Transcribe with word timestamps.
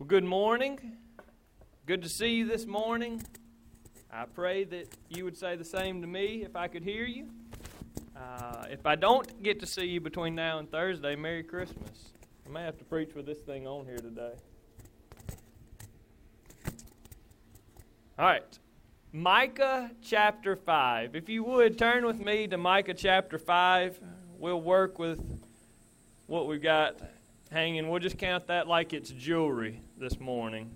Well, 0.00 0.06
good 0.06 0.24
morning. 0.24 0.96
Good 1.84 2.00
to 2.00 2.08
see 2.08 2.30
you 2.36 2.46
this 2.46 2.64
morning. 2.64 3.22
I 4.10 4.24
pray 4.24 4.64
that 4.64 4.88
you 5.10 5.26
would 5.26 5.36
say 5.36 5.56
the 5.56 5.64
same 5.64 6.00
to 6.00 6.06
me 6.06 6.42
if 6.42 6.56
I 6.56 6.68
could 6.68 6.82
hear 6.82 7.04
you. 7.04 7.28
Uh, 8.16 8.64
if 8.70 8.86
I 8.86 8.94
don't 8.94 9.42
get 9.42 9.60
to 9.60 9.66
see 9.66 9.84
you 9.84 10.00
between 10.00 10.34
now 10.34 10.58
and 10.58 10.70
Thursday, 10.70 11.16
Merry 11.16 11.42
Christmas. 11.42 12.12
I 12.46 12.48
may 12.50 12.62
have 12.62 12.78
to 12.78 12.84
preach 12.86 13.14
with 13.14 13.26
this 13.26 13.40
thing 13.40 13.66
on 13.66 13.84
here 13.84 13.98
today. 13.98 14.32
All 18.18 18.24
right. 18.24 18.58
Micah 19.12 19.90
chapter 20.00 20.56
5. 20.56 21.14
If 21.14 21.28
you 21.28 21.44
would, 21.44 21.78
turn 21.78 22.06
with 22.06 22.24
me 22.24 22.46
to 22.46 22.56
Micah 22.56 22.94
chapter 22.94 23.36
5. 23.36 24.00
We'll 24.38 24.62
work 24.62 24.98
with 24.98 25.20
what 26.26 26.46
we've 26.46 26.62
got 26.62 26.98
hanging. 27.52 27.90
We'll 27.90 28.00
just 28.00 28.16
count 28.16 28.46
that 28.46 28.66
like 28.66 28.94
it's 28.94 29.10
jewelry 29.10 29.82
this 30.00 30.18
morning. 30.18 30.70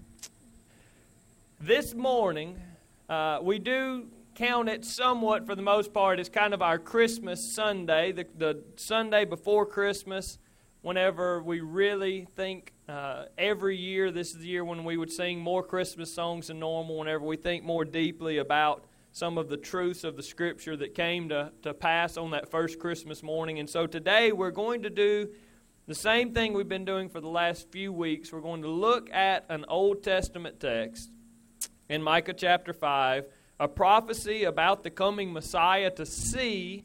This 1.59 1.95
morning, 1.95 2.61
uh, 3.09 3.39
we 3.41 3.59
do 3.59 4.09
count 4.35 4.69
it 4.69 4.85
somewhat 4.85 5.47
for 5.47 5.55
the 5.55 5.63
most 5.63 5.95
part 5.95 6.21
as 6.21 6.29
kind 6.29 6.53
of 6.53 6.61
our 6.61 6.79
Christmas 6.79 7.43
Sunday, 7.43 8.13
the, 8.13 8.27
the 8.37 8.63
Sunday 8.77 9.25
before 9.25 9.65
Christmas, 9.65 10.39
whenever 10.83 11.43
we 11.43 11.61
really 11.61 12.27
think 12.37 12.75
uh, 12.87 13.25
every 13.39 13.79
year, 13.79 14.11
this 14.11 14.33
is 14.33 14.41
the 14.41 14.47
year 14.47 14.63
when 14.63 14.85
we 14.85 14.99
would 14.99 15.11
sing 15.11 15.41
more 15.41 15.63
Christmas 15.63 16.13
songs 16.13 16.49
than 16.49 16.59
normal, 16.59 16.99
whenever 16.99 17.25
we 17.25 17.39
think 17.39 17.65
more 17.65 17.87
deeply 17.87 18.37
about 18.37 18.85
some 19.13 19.39
of 19.39 19.49
the 19.49 19.57
truths 19.57 20.05
of 20.05 20.17
the 20.17 20.23
Scripture 20.23 20.77
that 20.77 20.95
came 20.95 21.31
to, 21.31 21.51
to 21.63 21.73
pass 21.73 22.19
on 22.19 22.33
that 22.33 22.51
first 22.51 22.79
Christmas 22.79 23.23
morning. 23.23 23.59
And 23.59 23.71
so 23.71 23.87
today 23.87 24.33
we're 24.33 24.51
going 24.51 24.83
to 24.83 24.91
do 24.91 25.31
the 25.87 25.95
same 25.95 26.33
thing 26.33 26.55
we've 26.55 26.69
been 26.69 26.87
doing 26.87 27.09
for 27.09 27.21
the 27.21 27.29
last 27.29 27.71
few 27.71 27.93
weeks. 27.93 28.33
We're 28.33 28.41
going 28.41 28.63
to 28.63 28.71
look 28.71 29.13
at 29.13 29.45
an 29.51 29.67
Old 29.69 30.03
Testament 30.03 30.59
text 30.59 31.11
in 31.91 32.03
Micah 32.03 32.33
chapter 32.33 32.73
5, 32.73 33.27
a 33.61 33.69
prophecy 33.69 34.45
about 34.45 34.83
the 34.83 34.91
coming 34.91 35.33
Messiah 35.33 35.91
to 35.91 36.07
see 36.07 36.85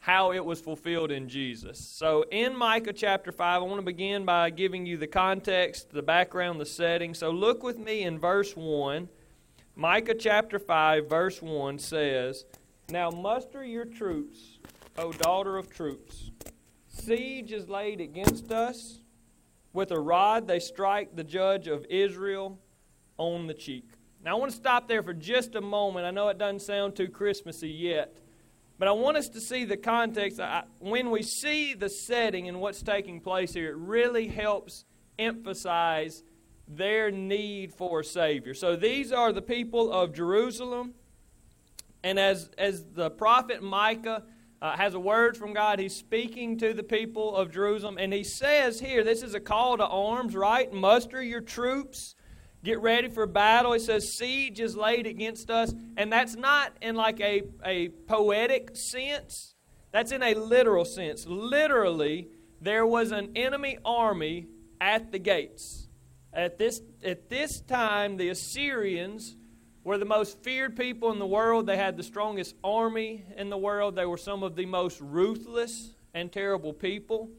how 0.00 0.32
it 0.32 0.44
was 0.44 0.60
fulfilled 0.60 1.10
in 1.10 1.28
Jesus. 1.28 1.78
So, 1.78 2.24
in 2.30 2.54
Micah 2.54 2.92
chapter 2.92 3.32
5, 3.32 3.62
I 3.62 3.64
want 3.64 3.78
to 3.78 3.82
begin 3.82 4.24
by 4.24 4.50
giving 4.50 4.84
you 4.84 4.96
the 4.96 5.06
context, 5.06 5.90
the 5.90 6.02
background, 6.02 6.60
the 6.60 6.66
setting. 6.66 7.14
So, 7.14 7.30
look 7.30 7.62
with 7.62 7.78
me 7.78 8.02
in 8.02 8.18
verse 8.18 8.54
1. 8.54 9.08
Micah 9.74 10.14
chapter 10.14 10.58
5, 10.58 11.08
verse 11.08 11.40
1 11.40 11.78
says, 11.78 12.44
Now 12.90 13.10
muster 13.10 13.64
your 13.64 13.84
troops, 13.86 14.58
O 14.98 15.12
daughter 15.12 15.56
of 15.56 15.70
troops. 15.70 16.30
Siege 17.00 17.52
is 17.52 17.68
laid 17.68 18.00
against 18.00 18.50
us. 18.52 19.00
With 19.72 19.90
a 19.92 20.00
rod 20.00 20.48
they 20.48 20.60
strike 20.60 21.14
the 21.14 21.24
judge 21.24 21.68
of 21.68 21.86
Israel 21.88 22.58
on 23.16 23.46
the 23.46 23.54
cheek. 23.54 23.84
Now, 24.24 24.36
I 24.36 24.38
want 24.40 24.50
to 24.50 24.56
stop 24.56 24.88
there 24.88 25.02
for 25.02 25.12
just 25.12 25.54
a 25.54 25.60
moment. 25.60 26.06
I 26.06 26.10
know 26.10 26.28
it 26.28 26.38
doesn't 26.38 26.62
sound 26.62 26.96
too 26.96 27.08
Christmassy 27.08 27.68
yet, 27.68 28.18
but 28.78 28.88
I 28.88 28.92
want 28.92 29.16
us 29.16 29.28
to 29.30 29.40
see 29.40 29.64
the 29.64 29.76
context. 29.76 30.40
I, 30.40 30.64
when 30.80 31.10
we 31.10 31.22
see 31.22 31.74
the 31.74 31.88
setting 31.88 32.48
and 32.48 32.60
what's 32.60 32.82
taking 32.82 33.20
place 33.20 33.52
here, 33.52 33.70
it 33.70 33.76
really 33.76 34.26
helps 34.26 34.84
emphasize 35.18 36.24
their 36.66 37.10
need 37.10 37.72
for 37.72 38.00
a 38.00 38.04
Savior. 38.04 38.54
So, 38.54 38.74
these 38.74 39.12
are 39.12 39.32
the 39.32 39.42
people 39.42 39.92
of 39.92 40.12
Jerusalem. 40.12 40.94
And 42.02 42.18
as, 42.18 42.50
as 42.56 42.84
the 42.94 43.10
prophet 43.10 43.62
Micah 43.62 44.22
uh, 44.60 44.76
has 44.76 44.94
a 44.94 45.00
word 45.00 45.36
from 45.36 45.52
God. 45.52 45.78
He's 45.78 45.94
speaking 45.94 46.58
to 46.58 46.72
the 46.72 46.82
people 46.82 47.36
of 47.36 47.50
Jerusalem, 47.50 47.96
and 47.98 48.12
he 48.12 48.24
says 48.24 48.80
here, 48.80 49.04
this 49.04 49.22
is 49.22 49.34
a 49.34 49.40
call 49.40 49.76
to 49.76 49.86
arms, 49.86 50.34
right? 50.34 50.72
Muster 50.72 51.22
your 51.22 51.40
troops. 51.40 52.14
Get 52.64 52.80
ready 52.80 53.08
for 53.08 53.24
battle. 53.26 53.72
He 53.72 53.78
says, 53.78 54.12
siege 54.12 54.58
is 54.58 54.76
laid 54.76 55.06
against 55.06 55.48
us. 55.48 55.72
And 55.96 56.12
that's 56.12 56.34
not 56.34 56.76
in 56.82 56.96
like 56.96 57.20
a, 57.20 57.42
a 57.64 57.90
poetic 58.08 58.76
sense, 58.76 59.54
that's 59.92 60.10
in 60.10 60.22
a 60.24 60.34
literal 60.34 60.84
sense. 60.84 61.24
Literally, 61.26 62.28
there 62.60 62.84
was 62.84 63.12
an 63.12 63.30
enemy 63.36 63.78
army 63.84 64.48
at 64.80 65.12
the 65.12 65.20
gates. 65.20 65.88
At 66.32 66.58
this, 66.58 66.82
at 67.04 67.30
this 67.30 67.60
time, 67.60 68.16
the 68.16 68.28
Assyrians 68.28 69.36
were 69.88 69.96
the 69.96 70.04
most 70.04 70.42
feared 70.42 70.76
people 70.76 71.10
in 71.12 71.18
the 71.18 71.26
world. 71.26 71.64
They 71.64 71.78
had 71.78 71.96
the 71.96 72.02
strongest 72.02 72.54
army 72.62 73.24
in 73.38 73.48
the 73.48 73.56
world. 73.56 73.96
They 73.96 74.04
were 74.04 74.18
some 74.18 74.42
of 74.42 74.54
the 74.54 74.66
most 74.66 75.00
ruthless 75.00 75.94
and 76.12 76.30
terrible 76.30 76.74
people 76.74 77.30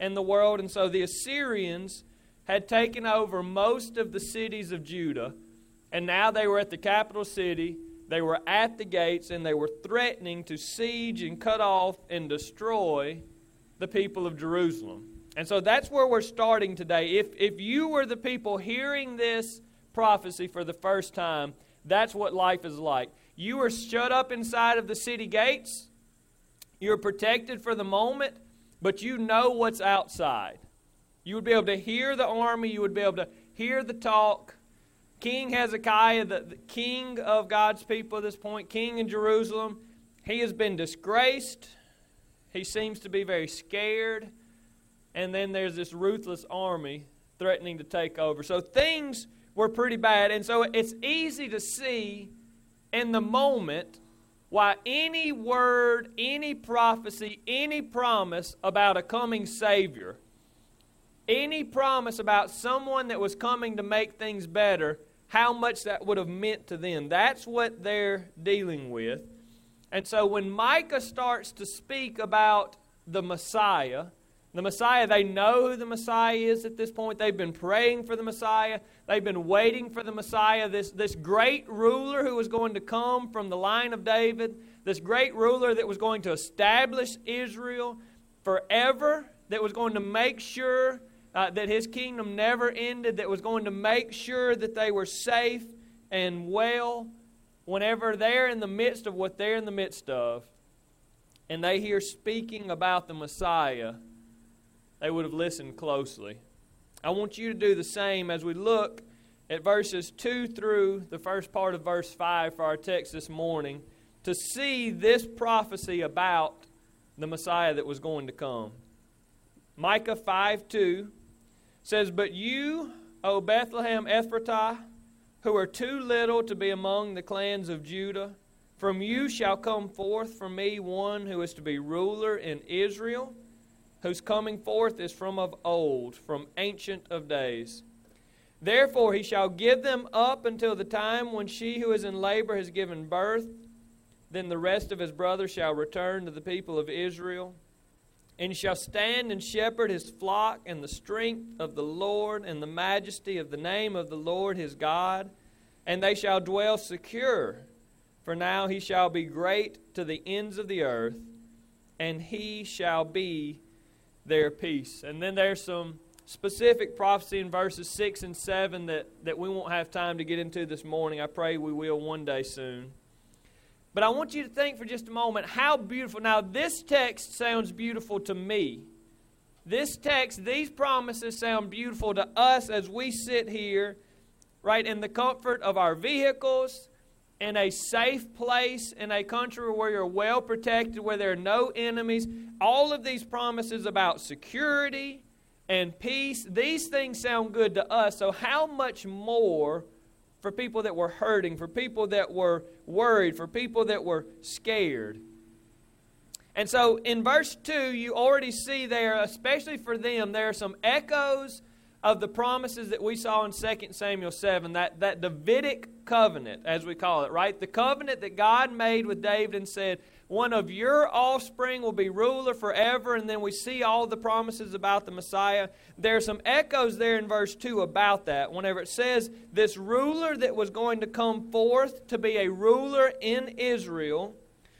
in 0.00 0.14
the 0.14 0.22
world. 0.22 0.58
And 0.58 0.70
so 0.70 0.88
the 0.88 1.02
Assyrians 1.02 2.04
had 2.44 2.66
taken 2.66 3.04
over 3.04 3.42
most 3.42 3.98
of 3.98 4.10
the 4.10 4.20
cities 4.20 4.72
of 4.72 4.82
Judah. 4.82 5.34
And 5.92 6.06
now 6.06 6.30
they 6.30 6.46
were 6.46 6.58
at 6.58 6.70
the 6.70 6.78
capital 6.78 7.26
city. 7.26 7.76
They 8.08 8.22
were 8.22 8.40
at 8.46 8.78
the 8.78 8.86
gates 8.86 9.28
and 9.28 9.44
they 9.44 9.52
were 9.52 9.68
threatening 9.84 10.44
to 10.44 10.56
siege 10.56 11.22
and 11.22 11.38
cut 11.38 11.60
off 11.60 11.96
and 12.08 12.26
destroy 12.26 13.20
the 13.80 13.86
people 13.86 14.26
of 14.26 14.38
Jerusalem. 14.38 15.08
And 15.36 15.46
so 15.46 15.60
that's 15.60 15.90
where 15.90 16.06
we're 16.06 16.22
starting 16.22 16.74
today. 16.74 17.18
If, 17.18 17.34
if 17.36 17.60
you 17.60 17.88
were 17.88 18.06
the 18.06 18.16
people 18.16 18.56
hearing 18.56 19.18
this 19.18 19.60
prophecy 19.92 20.46
for 20.46 20.64
the 20.64 20.72
first 20.72 21.12
time, 21.12 21.52
that's 21.84 22.14
what 22.14 22.34
life 22.34 22.64
is 22.64 22.78
like. 22.78 23.10
You 23.34 23.60
are 23.62 23.70
shut 23.70 24.12
up 24.12 24.30
inside 24.30 24.78
of 24.78 24.86
the 24.86 24.94
city 24.94 25.26
gates. 25.26 25.88
You're 26.80 26.98
protected 26.98 27.62
for 27.62 27.74
the 27.74 27.84
moment, 27.84 28.34
but 28.80 29.02
you 29.02 29.18
know 29.18 29.50
what's 29.50 29.80
outside. 29.80 30.58
You 31.24 31.36
would 31.36 31.44
be 31.44 31.52
able 31.52 31.66
to 31.66 31.76
hear 31.76 32.16
the 32.16 32.26
army, 32.26 32.70
you 32.70 32.80
would 32.80 32.94
be 32.94 33.00
able 33.00 33.16
to 33.16 33.28
hear 33.54 33.84
the 33.84 33.94
talk. 33.94 34.56
King 35.20 35.50
Hezekiah, 35.50 36.24
the, 36.24 36.40
the 36.40 36.56
king 36.56 37.20
of 37.20 37.48
God's 37.48 37.84
people 37.84 38.18
at 38.18 38.24
this 38.24 38.36
point, 38.36 38.68
king 38.68 38.98
in 38.98 39.08
Jerusalem, 39.08 39.78
he 40.24 40.40
has 40.40 40.52
been 40.52 40.74
disgraced. 40.74 41.68
He 42.52 42.64
seems 42.64 42.98
to 43.00 43.08
be 43.08 43.22
very 43.22 43.46
scared. 43.46 44.28
And 45.14 45.32
then 45.32 45.52
there's 45.52 45.76
this 45.76 45.92
ruthless 45.92 46.44
army 46.50 47.06
threatening 47.38 47.78
to 47.78 47.84
take 47.84 48.18
over. 48.18 48.42
So 48.42 48.60
things 48.60 49.26
were 49.54 49.68
pretty 49.68 49.96
bad. 49.96 50.30
And 50.30 50.44
so 50.44 50.62
it's 50.62 50.94
easy 51.02 51.48
to 51.48 51.60
see 51.60 52.30
in 52.92 53.12
the 53.12 53.20
moment 53.20 54.00
why 54.48 54.76
any 54.84 55.32
word, 55.32 56.12
any 56.18 56.54
prophecy, 56.54 57.40
any 57.46 57.80
promise 57.80 58.56
about 58.62 58.96
a 58.96 59.02
coming 59.02 59.46
Savior, 59.46 60.16
any 61.28 61.64
promise 61.64 62.18
about 62.18 62.50
someone 62.50 63.08
that 63.08 63.18
was 63.18 63.34
coming 63.34 63.76
to 63.78 63.82
make 63.82 64.18
things 64.18 64.46
better, 64.46 64.98
how 65.28 65.52
much 65.52 65.84
that 65.84 66.04
would 66.04 66.18
have 66.18 66.28
meant 66.28 66.66
to 66.66 66.76
them. 66.76 67.08
That's 67.08 67.46
what 67.46 67.82
they're 67.82 68.28
dealing 68.42 68.90
with. 68.90 69.22
And 69.90 70.06
so 70.06 70.26
when 70.26 70.50
Micah 70.50 71.00
starts 71.00 71.52
to 71.52 71.64
speak 71.64 72.18
about 72.18 72.76
the 73.06 73.22
Messiah, 73.22 74.06
the 74.54 74.62
Messiah, 74.62 75.06
they 75.06 75.24
know 75.24 75.68
who 75.68 75.76
the 75.76 75.86
Messiah 75.86 76.36
is 76.36 76.66
at 76.66 76.76
this 76.76 76.90
point. 76.90 77.18
They've 77.18 77.36
been 77.36 77.54
praying 77.54 78.04
for 78.04 78.16
the 78.16 78.22
Messiah. 78.22 78.80
They've 79.08 79.24
been 79.24 79.46
waiting 79.46 79.88
for 79.88 80.02
the 80.02 80.12
Messiah, 80.12 80.68
this, 80.68 80.90
this 80.90 81.14
great 81.14 81.66
ruler 81.70 82.22
who 82.22 82.36
was 82.36 82.48
going 82.48 82.74
to 82.74 82.80
come 82.80 83.30
from 83.30 83.48
the 83.48 83.56
line 83.56 83.94
of 83.94 84.04
David, 84.04 84.56
this 84.84 85.00
great 85.00 85.34
ruler 85.34 85.74
that 85.74 85.88
was 85.88 85.96
going 85.96 86.20
to 86.22 86.32
establish 86.32 87.16
Israel 87.24 87.98
forever, 88.44 89.26
that 89.48 89.62
was 89.62 89.72
going 89.72 89.94
to 89.94 90.00
make 90.00 90.38
sure 90.38 91.00
uh, 91.34 91.48
that 91.50 91.70
his 91.70 91.86
kingdom 91.86 92.36
never 92.36 92.70
ended, 92.70 93.16
that 93.16 93.30
was 93.30 93.40
going 93.40 93.64
to 93.64 93.70
make 93.70 94.12
sure 94.12 94.54
that 94.54 94.74
they 94.74 94.90
were 94.90 95.06
safe 95.06 95.64
and 96.10 96.46
well 96.46 97.06
whenever 97.64 98.16
they're 98.16 98.48
in 98.48 98.60
the 98.60 98.66
midst 98.66 99.06
of 99.06 99.14
what 99.14 99.38
they're 99.38 99.56
in 99.56 99.64
the 99.64 99.70
midst 99.70 100.10
of, 100.10 100.44
and 101.48 101.64
they 101.64 101.80
hear 101.80 102.02
speaking 102.02 102.70
about 102.70 103.08
the 103.08 103.14
Messiah 103.14 103.94
they 105.02 105.10
would 105.10 105.24
have 105.24 105.34
listened 105.34 105.76
closely. 105.76 106.38
I 107.02 107.10
want 107.10 107.36
you 107.36 107.52
to 107.52 107.58
do 107.58 107.74
the 107.74 107.82
same 107.82 108.30
as 108.30 108.44
we 108.44 108.54
look 108.54 109.02
at 109.50 109.64
verses 109.64 110.12
2 110.12 110.46
through 110.46 111.06
the 111.10 111.18
first 111.18 111.50
part 111.50 111.74
of 111.74 111.82
verse 111.82 112.14
5 112.14 112.54
for 112.54 112.64
our 112.64 112.76
text 112.76 113.12
this 113.12 113.28
morning 113.28 113.82
to 114.22 114.32
see 114.32 114.90
this 114.90 115.26
prophecy 115.26 116.02
about 116.02 116.66
the 117.18 117.26
Messiah 117.26 117.74
that 117.74 117.84
was 117.84 117.98
going 117.98 118.28
to 118.28 118.32
come. 118.32 118.70
Micah 119.76 120.14
5 120.14 120.68
2 120.68 121.10
says, 121.82 122.12
But 122.12 122.32
you, 122.32 122.92
O 123.24 123.40
Bethlehem 123.40 124.06
Ephratah, 124.06 124.78
who 125.40 125.56
are 125.56 125.66
too 125.66 125.98
little 125.98 126.44
to 126.44 126.54
be 126.54 126.70
among 126.70 127.14
the 127.14 127.22
clans 127.22 127.68
of 127.68 127.82
Judah, 127.82 128.36
from 128.76 129.02
you 129.02 129.28
shall 129.28 129.56
come 129.56 129.88
forth 129.88 130.34
for 130.34 130.48
me 130.48 130.78
one 130.78 131.26
who 131.26 131.42
is 131.42 131.52
to 131.54 131.60
be 131.60 131.80
ruler 131.80 132.36
in 132.36 132.60
Israel 132.68 133.34
whose 134.02 134.20
coming 134.20 134.58
forth 134.58 135.00
is 135.00 135.12
from 135.12 135.38
of 135.38 135.54
old, 135.64 136.16
from 136.16 136.46
ancient 136.56 137.06
of 137.10 137.28
days. 137.28 137.82
Therefore 138.60 139.14
he 139.14 139.22
shall 139.22 139.48
give 139.48 139.82
them 139.82 140.08
up 140.12 140.44
until 140.44 140.76
the 140.76 140.84
time 140.84 141.32
when 141.32 141.46
she 141.46 141.80
who 141.80 141.92
is 141.92 142.04
in 142.04 142.20
labor 142.20 142.56
has 142.56 142.70
given 142.70 143.08
birth. 143.08 143.46
Then 144.30 144.48
the 144.48 144.58
rest 144.58 144.92
of 144.92 144.98
his 144.98 145.12
brothers 145.12 145.50
shall 145.52 145.74
return 145.74 146.24
to 146.24 146.30
the 146.30 146.40
people 146.40 146.78
of 146.78 146.88
Israel. 146.88 147.54
and 148.38 148.56
shall 148.56 148.74
stand 148.74 149.30
and 149.30 149.42
shepherd 149.42 149.90
his 149.90 150.10
flock 150.10 150.60
in 150.66 150.80
the 150.80 150.88
strength 150.88 151.60
of 151.60 151.74
the 151.74 151.82
Lord 151.82 152.44
and 152.44 152.62
the 152.62 152.66
majesty 152.66 153.38
of 153.38 153.50
the 153.50 153.56
name 153.56 153.94
of 153.94 154.08
the 154.08 154.16
Lord 154.16 154.56
his 154.56 154.74
God, 154.74 155.30
and 155.86 156.02
they 156.02 156.14
shall 156.14 156.40
dwell 156.40 156.78
secure. 156.78 157.66
For 158.24 158.34
now 158.34 158.68
he 158.68 158.80
shall 158.80 159.10
be 159.10 159.24
great 159.24 159.94
to 159.94 160.04
the 160.04 160.22
ends 160.26 160.58
of 160.58 160.68
the 160.68 160.82
earth, 160.82 161.16
and 161.98 162.20
he 162.20 162.64
shall 162.64 163.04
be 163.04 163.60
their 164.24 164.50
peace. 164.50 165.02
And 165.02 165.22
then 165.22 165.34
there's 165.34 165.62
some 165.62 165.98
specific 166.26 166.96
prophecy 166.96 167.40
in 167.40 167.50
verses 167.50 167.88
6 167.88 168.22
and 168.22 168.36
7 168.36 168.86
that, 168.86 169.08
that 169.24 169.38
we 169.38 169.48
won't 169.48 169.72
have 169.72 169.90
time 169.90 170.18
to 170.18 170.24
get 170.24 170.38
into 170.38 170.66
this 170.66 170.84
morning. 170.84 171.20
I 171.20 171.26
pray 171.26 171.56
we 171.56 171.72
will 171.72 172.00
one 172.00 172.24
day 172.24 172.42
soon. 172.42 172.92
But 173.94 174.04
I 174.04 174.08
want 174.08 174.34
you 174.34 174.42
to 174.44 174.48
think 174.48 174.78
for 174.78 174.84
just 174.84 175.08
a 175.08 175.10
moment 175.10 175.46
how 175.46 175.76
beautiful. 175.76 176.20
Now, 176.20 176.40
this 176.40 176.82
text 176.82 177.36
sounds 177.36 177.72
beautiful 177.72 178.20
to 178.20 178.34
me. 178.34 178.80
This 179.66 179.96
text, 179.96 180.44
these 180.44 180.70
promises 180.70 181.38
sound 181.38 181.70
beautiful 181.70 182.14
to 182.14 182.28
us 182.36 182.68
as 182.68 182.88
we 182.88 183.10
sit 183.10 183.48
here, 183.48 183.98
right, 184.62 184.84
in 184.84 185.00
the 185.00 185.08
comfort 185.08 185.60
of 185.62 185.76
our 185.76 185.94
vehicles, 185.94 186.88
in 187.42 187.56
a 187.56 187.70
safe 187.70 188.32
place, 188.34 188.92
in 188.92 189.10
a 189.10 189.24
country 189.24 189.70
where 189.70 189.90
you're 189.90 190.06
well 190.06 190.40
protected, 190.40 191.00
where 191.00 191.16
there 191.16 191.32
are 191.32 191.36
no 191.36 191.72
enemies. 191.74 192.26
All 192.60 192.92
of 192.92 193.02
these 193.02 193.24
promises 193.24 193.84
about 193.84 194.20
security 194.20 195.24
and 195.68 195.98
peace, 195.98 196.46
these 196.48 196.86
things 196.86 197.20
sound 197.20 197.52
good 197.52 197.74
to 197.74 197.92
us. 197.92 198.16
So, 198.16 198.30
how 198.30 198.66
much 198.66 199.04
more 199.04 199.84
for 200.42 200.50
people 200.50 200.82
that 200.82 200.94
were 200.94 201.08
hurting, 201.08 201.56
for 201.56 201.68
people 201.68 202.08
that 202.08 202.30
were 202.30 202.64
worried, 202.84 203.36
for 203.36 203.46
people 203.46 203.84
that 203.86 204.04
were 204.04 204.26
scared. 204.40 205.20
And 206.54 206.68
so 206.68 206.96
in 206.96 207.22
verse 207.22 207.54
2, 207.54 207.92
you 207.94 208.14
already 208.14 208.50
see 208.50 208.86
there, 208.86 209.22
especially 209.22 209.78
for 209.78 209.96
them, 209.96 210.32
there 210.32 210.48
are 210.48 210.52
some 210.52 210.76
echoes 210.82 211.62
of 212.02 212.20
the 212.20 212.28
promises 212.28 212.90
that 212.90 213.00
we 213.00 213.14
saw 213.14 213.44
in 213.44 213.52
2 213.52 213.92
Samuel 213.92 214.32
7, 214.32 214.72
that, 214.72 214.98
that 215.00 215.20
Davidic 215.20 215.88
covenant, 216.04 216.62
as 216.64 216.84
we 216.84 216.94
call 216.94 217.24
it, 217.24 217.32
right? 217.32 217.58
The 217.58 217.66
covenant 217.66 218.20
that 218.20 218.36
God 218.36 218.72
made 218.72 219.06
with 219.06 219.22
David 219.22 219.54
and 219.54 219.68
said, 219.68 220.00
one 220.32 220.54
of 220.54 220.70
your 220.70 221.14
offspring 221.14 221.82
will 221.82 221.92
be 221.92 222.08
ruler 222.08 222.54
forever. 222.54 223.16
And 223.16 223.28
then 223.28 223.42
we 223.42 223.52
see 223.52 223.82
all 223.82 224.06
the 224.06 224.16
promises 224.16 224.72
about 224.72 225.04
the 225.04 225.10
Messiah. 225.12 225.68
There 225.98 226.16
are 226.16 226.22
some 226.22 226.40
echoes 226.46 226.96
there 226.96 227.18
in 227.18 227.28
verse 227.28 227.54
2 227.54 227.82
about 227.82 228.24
that. 228.26 228.50
Whenever 228.50 228.80
it 228.80 228.88
says 228.88 229.30
this 229.52 229.76
ruler 229.76 230.34
that 230.38 230.56
was 230.56 230.70
going 230.70 231.00
to 231.00 231.06
come 231.06 231.50
forth 231.50 232.06
to 232.06 232.16
be 232.16 232.38
a 232.38 232.48
ruler 232.48 233.12
in 233.20 233.48
Israel, 233.58 234.34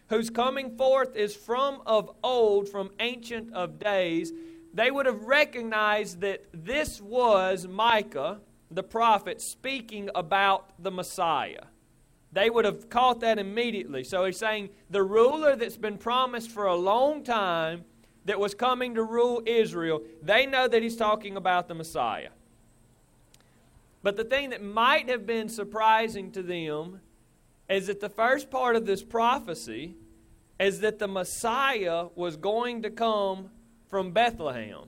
whose 0.08 0.30
coming 0.30 0.76
forth 0.78 1.16
is 1.16 1.36
from 1.36 1.82
of 1.84 2.10
old, 2.24 2.70
from 2.70 2.90
ancient 2.98 3.52
of 3.52 3.78
days, 3.78 4.32
they 4.72 4.90
would 4.90 5.04
have 5.04 5.24
recognized 5.24 6.22
that 6.22 6.46
this 6.54 6.98
was 6.98 7.66
Micah, 7.66 8.40
the 8.74 8.82
prophet, 8.82 9.40
speaking 9.40 10.10
about 10.14 10.70
the 10.82 10.90
Messiah 10.90 11.64
they 12.32 12.48
would 12.48 12.64
have 12.64 12.88
caught 12.88 13.20
that 13.20 13.38
immediately. 13.38 14.02
So 14.02 14.24
he's 14.24 14.38
saying 14.38 14.70
the 14.90 15.02
ruler 15.02 15.54
that's 15.54 15.76
been 15.76 15.98
promised 15.98 16.50
for 16.50 16.64
a 16.66 16.74
long 16.74 17.22
time 17.22 17.84
that 18.24 18.40
was 18.40 18.54
coming 18.54 18.94
to 18.94 19.02
rule 19.02 19.42
Israel, 19.44 20.00
they 20.22 20.46
know 20.46 20.66
that 20.66 20.82
he's 20.82 20.96
talking 20.96 21.36
about 21.36 21.69
the 21.69 21.74
Messiah. 21.74 22.30
But 24.02 24.16
the 24.16 24.24
thing 24.24 24.50
that 24.50 24.62
might 24.62 25.08
have 25.08 25.26
been 25.26 25.48
surprising 25.48 26.32
to 26.32 26.42
them 26.42 27.00
is 27.69 27.88
that 27.88 28.00
the 28.00 28.08
first 28.08 28.50
part 28.50 28.76
of 28.76 28.86
this 28.86 29.02
prophecy 29.02 29.94
is 30.58 30.80
that 30.80 30.98
the 30.98 31.08
Messiah 31.08 32.06
was 32.14 32.36
going 32.36 32.82
to 32.82 32.90
come 32.90 33.50
from 33.88 34.12
Bethlehem. 34.12 34.84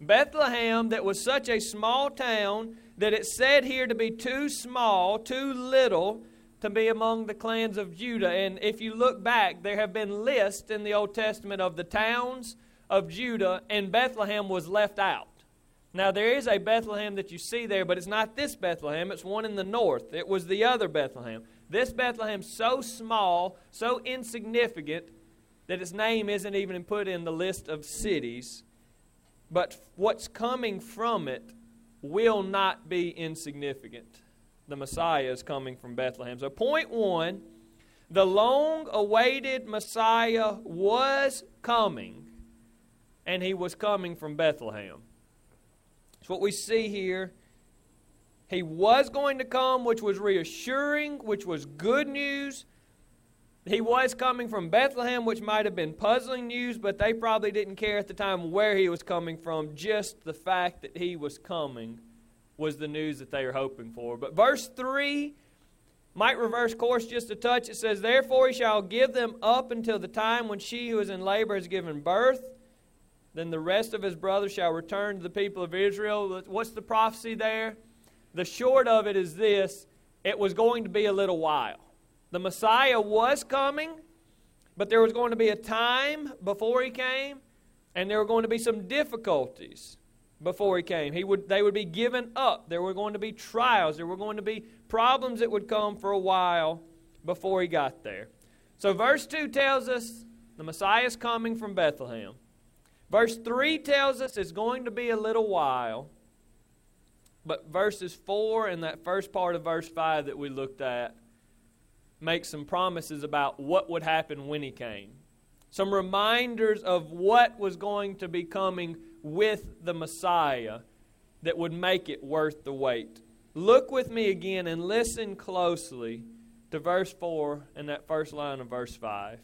Bethlehem, 0.00 0.88
that 0.88 1.04
was 1.04 1.22
such 1.22 1.48
a 1.48 1.60
small 1.60 2.08
town 2.10 2.76
that 3.00 3.14
it's 3.14 3.32
said 3.32 3.64
here 3.64 3.86
to 3.86 3.94
be 3.94 4.10
too 4.10 4.50
small, 4.50 5.18
too 5.18 5.54
little 5.54 6.22
to 6.60 6.68
be 6.68 6.88
among 6.88 7.24
the 7.24 7.34
clans 7.34 7.78
of 7.78 7.96
Judah. 7.96 8.28
And 8.28 8.58
if 8.60 8.82
you 8.82 8.94
look 8.94 9.24
back, 9.24 9.62
there 9.62 9.76
have 9.76 9.94
been 9.94 10.22
lists 10.22 10.70
in 10.70 10.84
the 10.84 10.92
Old 10.92 11.14
Testament 11.14 11.62
of 11.62 11.76
the 11.76 11.84
towns 11.84 12.56
of 12.90 13.08
Judah, 13.08 13.62
and 13.70 13.90
Bethlehem 13.90 14.50
was 14.50 14.68
left 14.68 14.98
out. 14.98 15.28
Now, 15.94 16.10
there 16.10 16.36
is 16.36 16.46
a 16.46 16.58
Bethlehem 16.58 17.14
that 17.14 17.32
you 17.32 17.38
see 17.38 17.64
there, 17.64 17.86
but 17.86 17.96
it's 17.96 18.06
not 18.06 18.36
this 18.36 18.54
Bethlehem. 18.54 19.10
It's 19.10 19.24
one 19.24 19.46
in 19.46 19.56
the 19.56 19.64
north. 19.64 20.12
It 20.12 20.28
was 20.28 20.46
the 20.46 20.64
other 20.64 20.86
Bethlehem. 20.86 21.44
This 21.70 21.94
Bethlehem 21.94 22.42
so 22.42 22.82
small, 22.82 23.56
so 23.70 24.00
insignificant, 24.04 25.06
that 25.68 25.80
its 25.80 25.92
name 25.92 26.28
isn't 26.28 26.54
even 26.54 26.84
put 26.84 27.08
in 27.08 27.24
the 27.24 27.32
list 27.32 27.66
of 27.66 27.86
cities. 27.86 28.62
But 29.50 29.80
what's 29.96 30.28
coming 30.28 30.80
from 30.80 31.28
it 31.28 31.54
will 32.02 32.42
not 32.42 32.88
be 32.88 33.10
insignificant 33.10 34.20
the 34.70 34.76
Messiah 34.76 35.24
is 35.24 35.42
coming 35.42 35.76
from 35.76 35.94
Bethlehem. 35.94 36.38
So, 36.38 36.48
point 36.48 36.90
one 36.90 37.42
the 38.12 38.26
long 38.26 38.88
awaited 38.90 39.68
Messiah 39.68 40.54
was 40.64 41.44
coming, 41.62 42.28
and 43.26 43.42
he 43.42 43.54
was 43.54 43.74
coming 43.74 44.16
from 44.16 44.36
Bethlehem. 44.36 45.02
That's 46.14 46.28
what 46.28 46.40
we 46.40 46.50
see 46.50 46.88
here. 46.88 47.34
He 48.48 48.62
was 48.62 49.10
going 49.10 49.38
to 49.38 49.44
come, 49.44 49.84
which 49.84 50.02
was 50.02 50.18
reassuring, 50.18 51.18
which 51.18 51.46
was 51.46 51.66
good 51.66 52.08
news. 52.08 52.64
He 53.66 53.80
was 53.80 54.14
coming 54.14 54.48
from 54.48 54.70
Bethlehem, 54.70 55.26
which 55.26 55.42
might 55.42 55.66
have 55.66 55.76
been 55.76 55.92
puzzling 55.92 56.46
news, 56.46 56.78
but 56.78 56.98
they 56.98 57.12
probably 57.12 57.52
didn't 57.52 57.76
care 57.76 57.98
at 57.98 58.08
the 58.08 58.14
time 58.14 58.50
where 58.50 58.76
he 58.76 58.88
was 58.88 59.02
coming 59.02 59.36
from, 59.36 59.74
just 59.74 60.24
the 60.24 60.32
fact 60.32 60.80
that 60.82 60.96
he 60.96 61.14
was 61.14 61.36
coming 61.36 62.00
was 62.56 62.78
the 62.78 62.88
news 62.88 63.18
that 63.18 63.30
they 63.30 63.44
were 63.44 63.52
hoping 63.52 63.92
for. 63.92 64.16
But 64.16 64.34
verse 64.34 64.68
3 64.68 65.34
might 66.14 66.38
reverse 66.38 66.74
course 66.74 67.06
just 67.06 67.30
a 67.30 67.34
touch. 67.34 67.68
It 67.68 67.76
says, 67.76 68.00
Therefore 68.00 68.48
he 68.48 68.54
shall 68.54 68.80
give 68.80 69.12
them 69.12 69.36
up 69.42 69.70
until 69.70 69.98
the 69.98 70.08
time 70.08 70.48
when 70.48 70.58
she 70.58 70.88
who 70.88 70.98
is 70.98 71.10
in 71.10 71.20
labor 71.20 71.54
has 71.54 71.68
given 71.68 72.00
birth. 72.00 72.42
Then 73.34 73.50
the 73.50 73.60
rest 73.60 73.94
of 73.94 74.02
his 74.02 74.16
brothers 74.16 74.52
shall 74.52 74.72
return 74.72 75.16
to 75.16 75.22
the 75.22 75.30
people 75.30 75.62
of 75.62 75.74
Israel. 75.74 76.42
What's 76.46 76.70
the 76.70 76.82
prophecy 76.82 77.34
there? 77.34 77.76
The 78.34 78.44
short 78.44 78.88
of 78.88 79.06
it 79.06 79.16
is 79.16 79.36
this 79.36 79.86
it 80.24 80.38
was 80.38 80.54
going 80.54 80.84
to 80.84 80.90
be 80.90 81.04
a 81.06 81.12
little 81.12 81.38
while. 81.38 81.89
The 82.30 82.38
Messiah 82.38 83.00
was 83.00 83.42
coming, 83.42 83.90
but 84.76 84.88
there 84.88 85.02
was 85.02 85.12
going 85.12 85.30
to 85.30 85.36
be 85.36 85.48
a 85.48 85.56
time 85.56 86.32
before 86.44 86.82
he 86.82 86.90
came, 86.90 87.38
and 87.94 88.08
there 88.08 88.18
were 88.18 88.24
going 88.24 88.42
to 88.42 88.48
be 88.48 88.58
some 88.58 88.86
difficulties 88.86 89.96
before 90.42 90.76
he 90.76 90.82
came. 90.82 91.12
He 91.12 91.24
would, 91.24 91.48
they 91.48 91.62
would 91.62 91.74
be 91.74 91.84
given 91.84 92.30
up. 92.36 92.68
There 92.68 92.82
were 92.82 92.94
going 92.94 93.12
to 93.14 93.18
be 93.18 93.32
trials. 93.32 93.96
There 93.96 94.06
were 94.06 94.16
going 94.16 94.36
to 94.36 94.42
be 94.42 94.64
problems 94.88 95.40
that 95.40 95.50
would 95.50 95.68
come 95.68 95.96
for 95.96 96.12
a 96.12 96.18
while 96.18 96.82
before 97.24 97.62
he 97.62 97.68
got 97.68 98.02
there. 98.02 98.28
So, 98.78 98.94
verse 98.94 99.26
2 99.26 99.48
tells 99.48 99.88
us 99.88 100.24
the 100.56 100.64
Messiah 100.64 101.04
is 101.04 101.16
coming 101.16 101.56
from 101.56 101.74
Bethlehem. 101.74 102.34
Verse 103.10 103.36
3 103.36 103.78
tells 103.78 104.20
us 104.20 104.36
it's 104.36 104.52
going 104.52 104.84
to 104.84 104.90
be 104.90 105.10
a 105.10 105.16
little 105.16 105.48
while. 105.48 106.08
But 107.44 107.70
verses 107.70 108.14
4 108.14 108.68
and 108.68 108.84
that 108.84 109.02
first 109.02 109.32
part 109.32 109.56
of 109.56 109.64
verse 109.64 109.88
5 109.88 110.26
that 110.26 110.38
we 110.38 110.48
looked 110.48 110.80
at 110.80 111.16
make 112.20 112.44
some 112.44 112.64
promises 112.64 113.22
about 113.22 113.58
what 113.58 113.88
would 113.90 114.02
happen 114.02 114.46
when 114.46 114.62
he 114.62 114.70
came. 114.70 115.10
Some 115.70 115.94
reminders 115.94 116.82
of 116.82 117.12
what 117.12 117.58
was 117.58 117.76
going 117.76 118.16
to 118.16 118.28
be 118.28 118.44
coming 118.44 118.96
with 119.22 119.84
the 119.84 119.94
Messiah 119.94 120.80
that 121.42 121.56
would 121.56 121.72
make 121.72 122.08
it 122.08 122.22
worth 122.22 122.64
the 122.64 122.72
wait. 122.72 123.20
Look 123.54 123.90
with 123.90 124.10
me 124.10 124.30
again 124.30 124.66
and 124.66 124.84
listen 124.84 125.36
closely 125.36 126.24
to 126.70 126.78
verse 126.78 127.12
4 127.12 127.64
and 127.76 127.88
that 127.88 128.06
first 128.06 128.32
line 128.32 128.60
of 128.60 128.68
verse 128.68 128.96
5. 128.96 129.40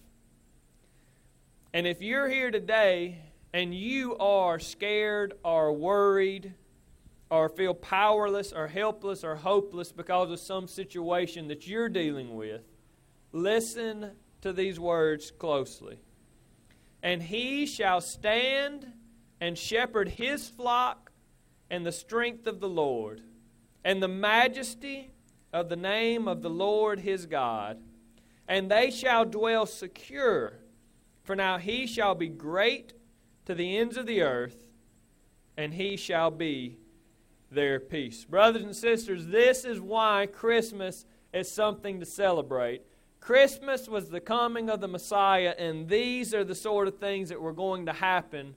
And 1.72 1.86
if 1.86 2.00
you're 2.00 2.28
here 2.28 2.50
today 2.50 3.18
and 3.52 3.74
you 3.74 4.16
are 4.18 4.58
scared 4.58 5.34
or 5.44 5.72
worried 5.72 6.54
or 7.30 7.48
feel 7.48 7.74
powerless 7.74 8.52
or 8.52 8.68
helpless 8.68 9.24
or 9.24 9.36
hopeless 9.36 9.92
because 9.92 10.30
of 10.30 10.38
some 10.38 10.68
situation 10.68 11.48
that 11.48 11.66
you're 11.66 11.88
dealing 11.88 12.36
with, 12.36 12.62
listen 13.32 14.12
to 14.42 14.52
these 14.52 14.78
words 14.78 15.30
closely. 15.32 15.98
And 17.02 17.22
he 17.22 17.66
shall 17.66 18.00
stand 18.00 18.92
and 19.40 19.58
shepherd 19.58 20.08
his 20.08 20.48
flock 20.48 21.10
in 21.70 21.82
the 21.82 21.92
strength 21.92 22.46
of 22.46 22.60
the 22.60 22.68
Lord 22.68 23.20
and 23.84 24.02
the 24.02 24.08
majesty 24.08 25.10
of 25.52 25.68
the 25.68 25.76
name 25.76 26.28
of 26.28 26.42
the 26.42 26.50
Lord 26.50 27.00
his 27.00 27.26
God. 27.26 27.78
And 28.48 28.70
they 28.70 28.90
shall 28.90 29.24
dwell 29.24 29.66
secure, 29.66 30.58
for 31.24 31.34
now 31.34 31.58
he 31.58 31.86
shall 31.86 32.14
be 32.14 32.28
great 32.28 32.92
to 33.46 33.54
the 33.54 33.76
ends 33.76 33.96
of 33.96 34.06
the 34.06 34.22
earth, 34.22 34.64
and 35.56 35.74
he 35.74 35.96
shall 35.96 36.30
be 36.30 36.78
their 37.50 37.80
peace. 37.80 38.24
Brothers 38.24 38.62
and 38.62 38.74
sisters, 38.74 39.26
this 39.26 39.64
is 39.64 39.80
why 39.80 40.26
Christmas 40.26 41.04
is 41.32 41.50
something 41.50 42.00
to 42.00 42.06
celebrate. 42.06 42.82
Christmas 43.20 43.88
was 43.88 44.08
the 44.08 44.20
coming 44.20 44.70
of 44.70 44.80
the 44.80 44.88
Messiah, 44.88 45.54
and 45.58 45.88
these 45.88 46.32
are 46.32 46.44
the 46.44 46.54
sort 46.54 46.86
of 46.86 46.98
things 46.98 47.28
that 47.28 47.40
were 47.40 47.52
going 47.52 47.86
to 47.86 47.92
happen 47.92 48.54